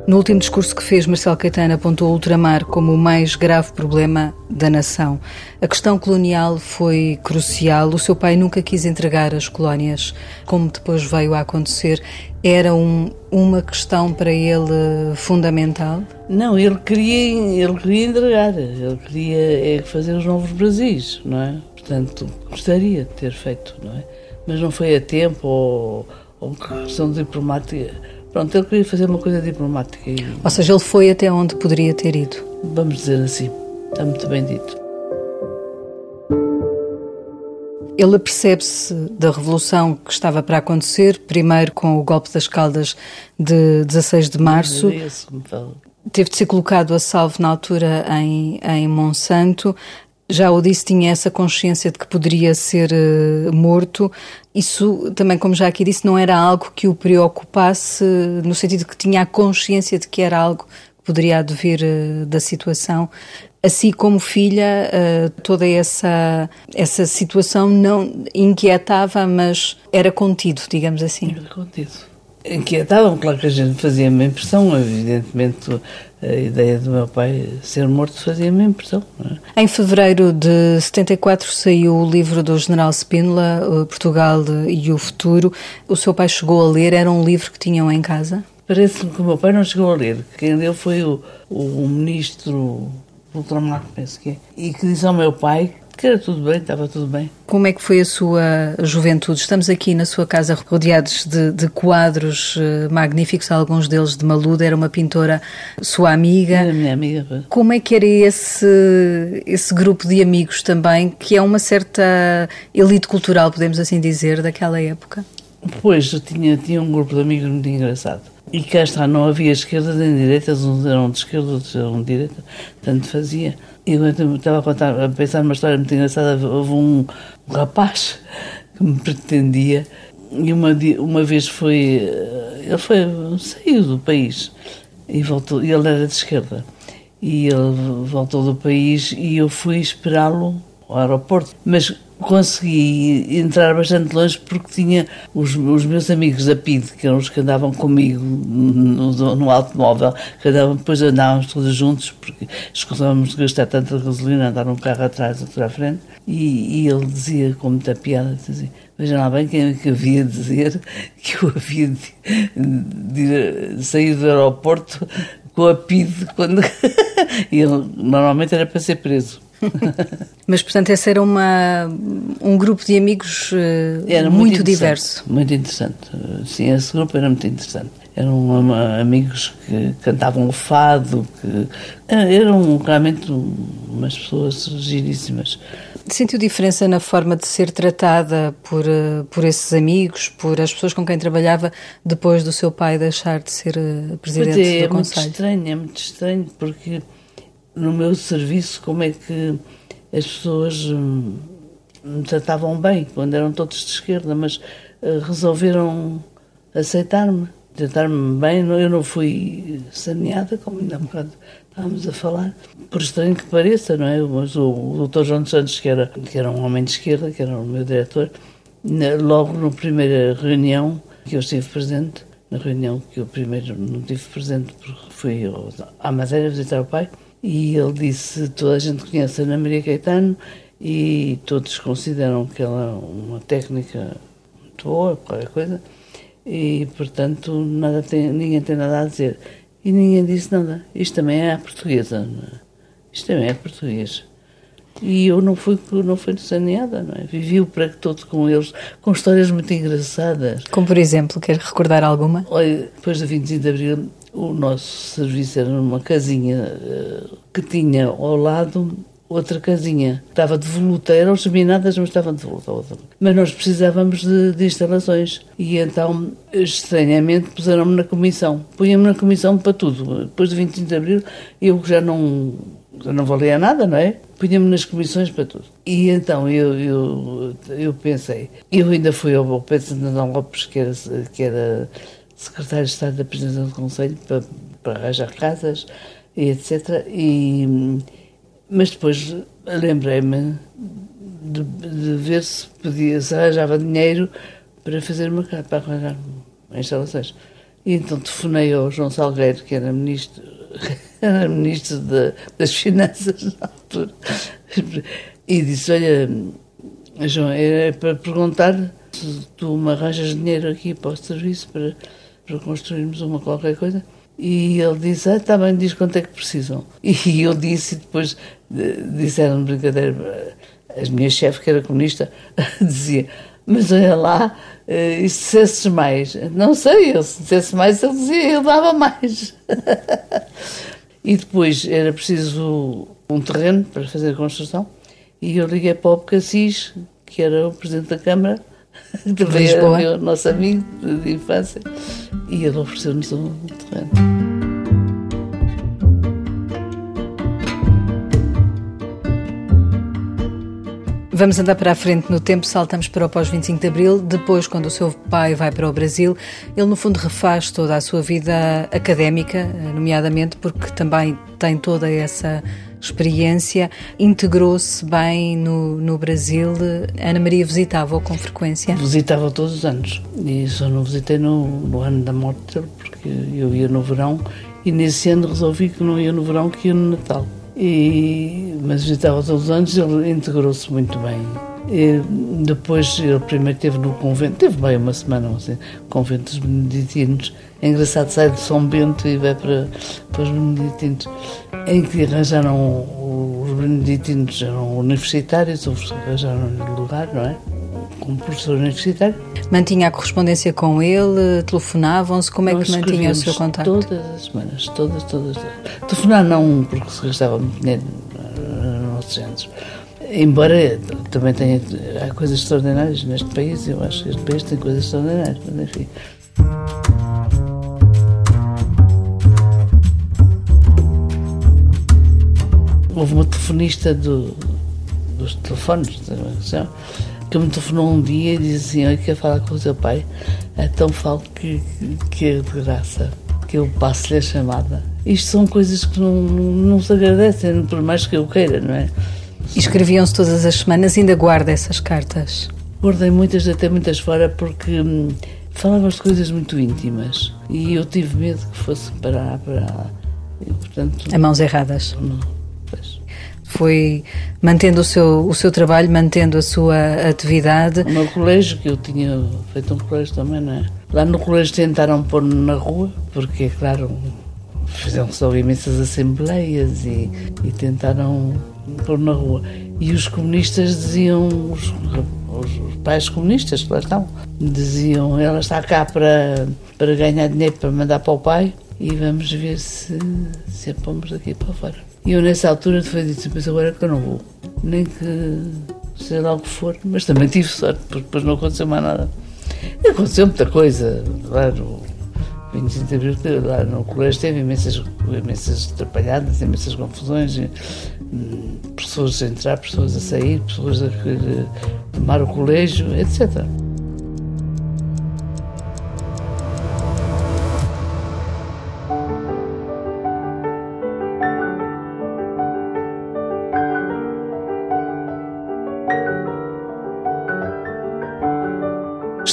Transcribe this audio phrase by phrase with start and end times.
[0.06, 4.34] No último discurso que fez, Marcelo Caetano apontou o ultramar como o mais grave problema
[4.50, 5.18] da nação.
[5.62, 7.88] A questão colonial foi crucial.
[7.88, 10.14] O seu pai nunca quis entregar as colónias,
[10.44, 12.02] como depois veio a acontecer.
[12.42, 16.02] Era um, uma questão para ele fundamental?
[16.28, 21.56] Não, ele queria, ele queria entregar, ele queria é, fazer os novos Brasis, não é?
[21.72, 24.04] Portanto, gostaria de ter feito, não é?
[24.46, 26.08] Mas não foi a tempo ou,
[26.40, 27.94] ou questão diplomática.
[28.34, 31.94] Pronto, ele queria fazer uma coisa diplomática e, Ou seja, ele foi até onde poderia
[31.94, 32.36] ter ido.
[32.64, 33.48] vamos dizer assim,
[33.92, 34.76] está muito bem dito.
[37.96, 42.96] Ele apercebe-se da revolução que estava para acontecer, primeiro com o golpe das Caldas
[43.38, 44.88] de 16 de março.
[44.88, 45.74] É que me fala.
[46.10, 49.76] Teve de ser colocado a salvo na altura em, em Monsanto.
[50.28, 54.10] Já o disse, tinha essa consciência de que poderia ser eh, morto.
[54.54, 58.04] Isso também, como já aqui disse, não era algo que o preocupasse,
[58.44, 62.38] no sentido que tinha a consciência de que era algo que poderia advir eh, da
[62.38, 63.08] situação.
[63.60, 71.34] Assim como filha, eh, toda essa, essa situação não inquietava, mas era contido, digamos assim.
[71.36, 71.90] Era contido.
[72.44, 75.80] Inquietavam, claro que a gente fazia-me impressão, evidentemente
[76.28, 79.02] a ideia do meu pai ser morto fazia-me impressão.
[79.56, 79.62] É?
[79.62, 85.52] Em fevereiro de 74 saiu o livro do General Spínola, Portugal e o Futuro.
[85.86, 88.42] O seu pai chegou a ler, era um livro que tinham em casa?
[88.66, 90.24] Parece-me que o meu pai não chegou a ler.
[90.38, 92.90] Quem leu foi o, o ministro
[93.34, 96.88] ultramar, penso que é, e que disse ao meu pai que era tudo bem, estava
[96.88, 97.30] tudo bem.
[97.46, 99.40] Como é que foi a sua juventude?
[99.40, 104.64] Estamos aqui na sua casa rodeados de, de quadros eh, magníficos, alguns deles de Maluda,
[104.64, 105.40] era uma pintora
[105.80, 106.56] sua amiga.
[106.56, 107.44] Era minha amiga.
[107.48, 112.02] Como é que era esse, esse grupo de amigos também, que é uma certa
[112.74, 115.24] elite cultural, podemos assim dizer, daquela época?
[115.64, 118.33] Depois eu tinha, tinha um grupo de amigos muito engraçado.
[118.54, 122.04] E cá está, não havia esquerdas nem direitas, uns eram de esquerda, outros eram de
[122.12, 122.44] direita,
[122.80, 123.56] tanto fazia.
[123.84, 126.46] E eu estava a, contar, a pensar numa história muito engraçada.
[126.46, 127.04] Houve um,
[127.48, 128.20] um rapaz
[128.76, 129.84] que me pretendia
[130.30, 130.68] e uma,
[131.00, 132.00] uma vez foi.
[132.04, 132.98] eh, Ele foi,
[133.40, 134.52] saiu do país
[135.08, 135.64] e voltou.
[135.64, 136.64] E ele era de esquerda.
[137.20, 141.56] E ele voltou do país e eu fui esperá-lo ao aeroporto.
[141.64, 141.92] Mas
[142.24, 147.28] consegui entrar bastante longe porque tinha os, os meus amigos da PID, que eram os
[147.28, 153.36] que andavam comigo no, no automóvel, que andavam, depois andávamos todos juntos, porque escusávamos de
[153.36, 157.70] gastar tanta gasolina, andar um carro atrás, outro à frente, e, e ele dizia com
[157.70, 160.80] muita piada, dizia, vejam lá bem quem é que havia de dizer
[161.22, 162.14] que eu havia de,
[162.56, 165.06] de ir, sair do aeroporto
[165.54, 166.60] com a PID quando
[167.50, 169.43] e ele normalmente era para ser preso.
[170.46, 171.90] Mas, portanto, esse era uma,
[172.40, 173.50] um grupo de amigos
[174.06, 175.24] era muito, muito diverso.
[175.26, 176.10] Muito interessante.
[176.46, 177.90] Sim, esse grupo era muito interessante.
[178.16, 181.66] Eram uma, amigos que cantavam o fado, que
[182.06, 185.58] eram realmente umas pessoas giríssimas.
[186.06, 190.92] Sentiu diferença na forma de ser tratada por, uh, por esses amigos, por as pessoas
[190.92, 191.72] com quem trabalhava,
[192.04, 193.74] depois do seu pai deixar de ser
[194.20, 195.22] presidente é, do é Conselho?
[195.22, 197.02] muito estranho, é muito estranho, porque
[197.74, 199.58] no meu serviço, como é que
[200.12, 201.36] as pessoas hum,
[202.04, 204.56] me tratavam bem, quando eram todos de esquerda, mas
[205.02, 206.22] uh, resolveram
[206.74, 208.66] aceitar-me, tratar-me bem.
[208.68, 211.30] Eu não fui saneada, como ainda há um bocado
[211.74, 212.54] estávamos a falar,
[212.88, 214.20] por estranho que pareça, não é?
[214.20, 215.24] Mas o, Dr.
[215.24, 218.30] João Santos, que era, que era um homem de esquerda, que era o meu diretor,
[219.20, 224.22] logo na primeira reunião que eu estive presente, na reunião que eu primeiro não estive
[224.32, 225.42] presente porque fui
[225.98, 227.08] à Madeira visitar o pai,
[227.44, 230.34] e ele disse: toda a gente conhece a Ana Maria Caetano
[230.80, 234.16] e todos consideram que ela é uma técnica
[234.62, 235.82] muito boa, qualquer coisa,
[236.46, 239.38] e portanto nada tem, ninguém tem nada a dizer.
[239.84, 240.86] E ninguém disse nada.
[240.94, 242.26] Isto também é a portuguesa,
[243.12, 244.24] isto também é português.
[245.02, 247.26] E eu não fui, não fui saneada, não é?
[247.26, 250.64] Vivi o prego todo com eles, com histórias muito engraçadas.
[250.70, 252.46] Como por exemplo, quer recordar alguma?
[252.48, 258.06] Olha, depois do 25 de Abril, o nosso serviço era numa casinha uh, que tinha
[258.06, 258.96] ao lado
[259.28, 260.22] outra casinha.
[260.28, 262.96] Estava de voluta, eram geminadas, mas estavam de voluta.
[263.18, 265.44] Mas nós precisávamos de, de instalações.
[265.58, 268.64] E então, estranhamente, puseram-me na comissão.
[268.76, 270.26] Punham-me na comissão para tudo.
[270.26, 271.22] Depois do 25 de Abril,
[271.60, 272.54] eu já não,
[273.02, 274.16] já não valia nada, não é?
[274.38, 275.64] Punha-me nas comissões para tudo.
[275.86, 280.92] E então eu, eu, eu pensei, eu ainda fui ao Pedro Santana Lopes, que era,
[281.32, 281.88] que era
[282.34, 284.44] secretário de Estado da Presidência do Conselho, para,
[284.82, 285.86] para arranjar casas
[286.36, 287.06] e etc.
[287.08, 288.00] E,
[288.68, 289.34] mas depois
[289.66, 290.58] lembrei-me
[291.42, 294.28] de, de, ver se podia, se arranjava dinheiro
[294.82, 296.16] para fazer uma para arranjar
[296.72, 297.34] instalações.
[297.84, 300.42] E então telefonei ao João Salgueiro, que era ministro,
[301.20, 304.14] era ministro de, das Finanças na altura,
[305.46, 306.28] e disse: Olha,
[307.28, 308.74] João, é para perguntar
[309.12, 311.94] se tu me arranjas dinheiro aqui para o serviço para,
[312.46, 314.04] para construirmos uma qualquer coisa.
[314.38, 316.84] E ele disse, ah, está bem, diz quanto é que precisam.
[317.02, 318.36] E eu disse, e depois
[319.16, 320.56] disseram de brincadeira,
[320.96, 322.30] as minhas chefes, que era comunista,
[322.80, 323.28] dizia,
[323.66, 326.34] mas olha lá, e se dissesses mais?
[326.52, 329.54] Não sei, eu, se dissesse mais, ele dizia, eu dava mais.
[331.24, 334.86] e depois era preciso um terreno para fazer a construção,
[335.40, 336.92] e eu liguei para o Cassis,
[337.24, 338.60] que era o Presidente da Câmara,
[339.36, 341.80] também era meu nosso amigo de infância,
[342.48, 343.50] e ele ofereceu-nos um
[343.90, 344.34] terreno.
[351.36, 354.20] Vamos andar para a frente no tempo, saltamos para o pós-25 de Abril.
[354.20, 356.36] Depois, quando o seu pai vai para o Brasil,
[356.76, 362.62] ele no fundo refaz toda a sua vida académica, nomeadamente porque também tem toda essa
[363.04, 366.72] experiência, integrou-se bem no, no Brasil.
[367.20, 368.94] Ana Maria visitava-o com frequência?
[368.96, 373.74] Visitava todos os anos e só não visitei no, no ano da morte porque eu
[373.74, 374.40] ia no verão
[374.84, 377.46] e nesse ano resolvi que não ia no verão, que ia no Natal.
[377.76, 381.40] E, mas visitava todos os anos, ele integrou-se muito bem.
[381.88, 382.20] E
[382.64, 385.76] depois, ele primeiro esteve no convento, teve bem uma semana, assim,
[386.08, 387.54] convento dos beneditinos.
[387.82, 389.88] É engraçado, sai de São Bento e vai para,
[390.32, 391.28] para os beneditinos,
[391.86, 393.06] em que arranjaram,
[393.62, 397.56] os beneditinos eram universitários, arranjaram-lhe lugar, não é?
[398.20, 399.34] Como professor universitário.
[399.70, 403.84] Mantinha a correspondência com ele, telefonavam-se, como é que mantinha o seu contato?
[403.84, 405.56] Todas as semanas, todas, todas.
[406.08, 408.02] Telefonar não, porque se gastava muito dinheiro
[408.82, 409.68] nos nossos centros.
[410.30, 410.98] Embora
[411.30, 411.80] também tenha
[412.22, 416.08] há coisas extraordinárias neste país, eu acho que este país tem coisas extraordinárias, mas enfim.
[423.14, 424.56] Houve uma telefonista do,
[425.38, 426.20] dos telefones,
[427.50, 430.24] que me telefonou um dia e disse assim, quer falar com o seu pai,
[430.76, 431.80] então falo que,
[432.30, 433.30] que é de graça,
[433.68, 435.02] que eu passo-lhe a chamada.
[435.24, 439.08] Isto são coisas que não, não se agradecem, por mais que eu queira, não é?
[439.74, 442.68] E escreviam-se todas as semanas, ainda guarda essas cartas?
[443.00, 445.28] Guardei muitas, até muitas fora, porque hum,
[445.70, 449.58] falávamos de coisas muito íntimas e eu tive medo que fosse para.
[449.58, 450.10] para
[450.60, 452.16] e, portanto, a mãos erradas.
[452.20, 452.38] Não,
[453.64, 454.22] Foi
[454.60, 458.02] mantendo o seu, o seu trabalho, mantendo a sua atividade.
[458.02, 460.84] O meu colégio, que eu tinha feito um colégio também, não é?
[461.12, 464.10] Lá no colégio tentaram pôr-me na rua, porque, é claro,
[464.86, 467.30] fizeram só imensas assembleias e,
[467.64, 468.54] e tentaram
[469.06, 469.62] pôr na rua.
[470.00, 471.92] E os comunistas diziam, os,
[472.48, 474.28] os pais comunistas que lá estão,
[474.60, 476.66] diziam, ela está cá para,
[476.98, 480.18] para ganhar dinheiro para mandar para o pai e vamos ver se,
[480.68, 482.13] se a pomos daqui para fora.
[482.26, 484.40] E eu nessa altura foi dito, mas agora é que eu não vou.
[484.82, 485.72] Nem que
[486.16, 489.28] seja lá o que for, mas também tive sorte, porque depois não aconteceu mais nada.
[490.02, 492.00] E aconteceu muita coisa, claro,
[492.72, 497.58] 25 de Abril, lá no colégio teve imensas, imensas atrapalhadas, imensas confusões,
[498.32, 501.08] hum, pessoas a entrar, pessoas a sair, pessoas a
[502.12, 503.64] tomar o colégio, etc.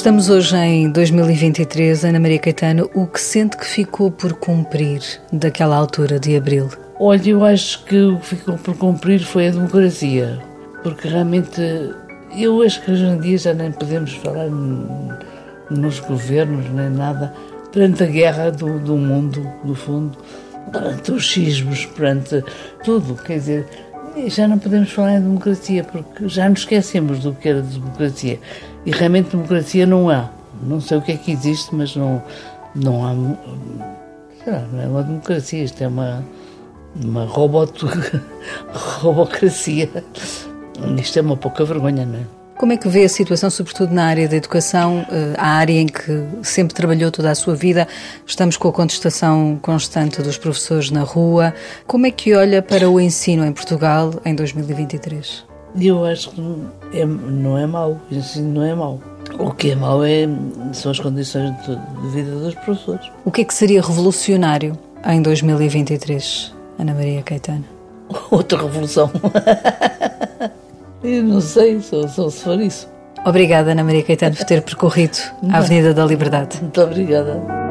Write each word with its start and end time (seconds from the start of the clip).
Estamos 0.02 0.28
hoje 0.28 0.56
em 0.56 0.90
2023, 0.90 2.04
Ana 2.06 2.18
Maria 2.18 2.40
Caetano. 2.40 2.90
O 2.92 3.06
que 3.06 3.20
sente 3.20 3.56
que 3.56 3.64
ficou 3.64 4.10
por 4.10 4.32
cumprir 4.32 5.00
daquela 5.32 5.76
altura 5.76 6.18
de 6.18 6.34
abril? 6.34 6.68
Olha, 6.98 7.30
eu 7.30 7.44
acho 7.44 7.84
que 7.84 7.96
o 7.96 8.18
que 8.18 8.26
ficou 8.26 8.58
por 8.58 8.76
cumprir 8.76 9.20
foi 9.20 9.46
a 9.46 9.50
democracia, 9.52 10.42
porque 10.82 11.06
realmente 11.06 11.60
eu 12.36 12.60
acho 12.62 12.82
que 12.82 12.90
hoje 12.90 13.04
em 13.04 13.20
dia 13.20 13.38
já 13.38 13.54
nem 13.54 13.70
podemos 13.70 14.12
falar 14.14 14.48
nos 15.70 16.00
governos 16.00 16.68
nem 16.70 16.90
nada, 16.90 17.32
perante 17.70 18.02
a 18.02 18.06
guerra 18.06 18.50
do, 18.50 18.80
do 18.80 18.96
mundo, 18.96 19.48
no 19.62 19.76
fundo, 19.76 20.18
perante 20.72 21.12
os 21.12 21.30
sismos, 21.30 21.86
perante 21.86 22.42
tudo, 22.82 23.14
quer 23.22 23.34
dizer, 23.34 23.68
já 24.28 24.46
não 24.46 24.58
podemos 24.58 24.90
falar 24.90 25.16
em 25.16 25.20
democracia, 25.20 25.84
porque 25.84 26.28
já 26.28 26.48
nos 26.48 26.60
esquecemos 26.60 27.20
do 27.20 27.34
que 27.34 27.48
era 27.48 27.62
democracia. 27.62 28.38
E 28.84 28.90
realmente 28.90 29.30
democracia 29.30 29.86
não 29.86 30.10
há. 30.10 30.30
Não 30.62 30.80
sei 30.80 30.98
o 30.98 31.02
que 31.02 31.12
é 31.12 31.16
que 31.16 31.32
existe, 31.32 31.74
mas 31.74 31.96
não, 31.96 32.22
não 32.74 33.04
há. 33.04 33.12
Lá, 34.50 34.66
não 34.72 34.80
é 34.80 34.86
uma 34.86 35.02
democracia, 35.02 35.64
isto 35.64 35.82
é 35.82 35.88
uma, 35.88 36.24
uma 37.02 37.24
robot, 37.24 37.84
robocracia. 39.00 39.88
Isto 40.98 41.18
é 41.18 41.22
uma 41.22 41.36
pouca 41.36 41.64
vergonha, 41.64 42.04
não 42.04 42.18
é? 42.18 42.41
Como 42.62 42.72
é 42.72 42.76
que 42.76 42.88
vê 42.88 43.02
a 43.02 43.08
situação, 43.08 43.50
sobretudo 43.50 43.92
na 43.92 44.04
área 44.04 44.28
da 44.28 44.36
educação, 44.36 45.04
eh, 45.10 45.34
a 45.36 45.48
área 45.48 45.80
em 45.80 45.88
que 45.88 46.24
sempre 46.44 46.72
trabalhou 46.72 47.10
toda 47.10 47.28
a 47.28 47.34
sua 47.34 47.56
vida? 47.56 47.88
Estamos 48.24 48.56
com 48.56 48.68
a 48.68 48.72
contestação 48.72 49.58
constante 49.60 50.22
dos 50.22 50.38
professores 50.38 50.88
na 50.88 51.02
rua. 51.02 51.52
Como 51.88 52.06
é 52.06 52.12
que 52.12 52.32
olha 52.36 52.62
para 52.62 52.88
o 52.88 53.00
ensino 53.00 53.44
em 53.44 53.52
Portugal 53.52 54.12
em 54.24 54.32
2023? 54.32 55.44
Eu 55.80 56.04
acho 56.04 56.30
que 56.30 56.40
é, 56.92 57.04
não 57.04 57.58
é 57.58 57.66
mau, 57.66 58.00
o 58.08 58.14
ensino 58.14 58.60
não 58.60 58.64
é 58.64 58.76
mau. 58.76 59.00
O 59.40 59.50
que 59.50 59.72
é 59.72 59.74
mau 59.74 60.04
é, 60.04 60.28
são 60.72 60.92
as 60.92 61.00
condições 61.00 61.50
de, 61.66 61.74
de 61.74 62.08
vida 62.14 62.30
dos 62.30 62.54
professores. 62.54 63.10
O 63.24 63.32
que 63.32 63.40
é 63.40 63.44
que 63.44 63.54
seria 63.54 63.82
revolucionário 63.82 64.78
em 65.04 65.20
2023, 65.20 66.54
Ana 66.78 66.94
Maria 66.94 67.22
Caetano? 67.22 67.64
Outra 68.30 68.62
revolução. 68.62 69.10
Eu 71.02 71.22
não 71.22 71.40
sei, 71.40 71.80
só, 71.80 72.06
só 72.06 72.30
se 72.30 72.44
for 72.44 72.60
isso. 72.60 72.88
Obrigada, 73.24 73.72
Ana 73.72 73.84
Maria 73.84 74.02
Caetano, 74.02 74.36
por 74.36 74.44
ter 74.44 74.62
percorrido 74.62 75.18
a 75.50 75.58
Avenida 75.58 75.94
da 75.94 76.04
Liberdade. 76.04 76.58
Muito 76.60 76.80
obrigada. 76.80 77.61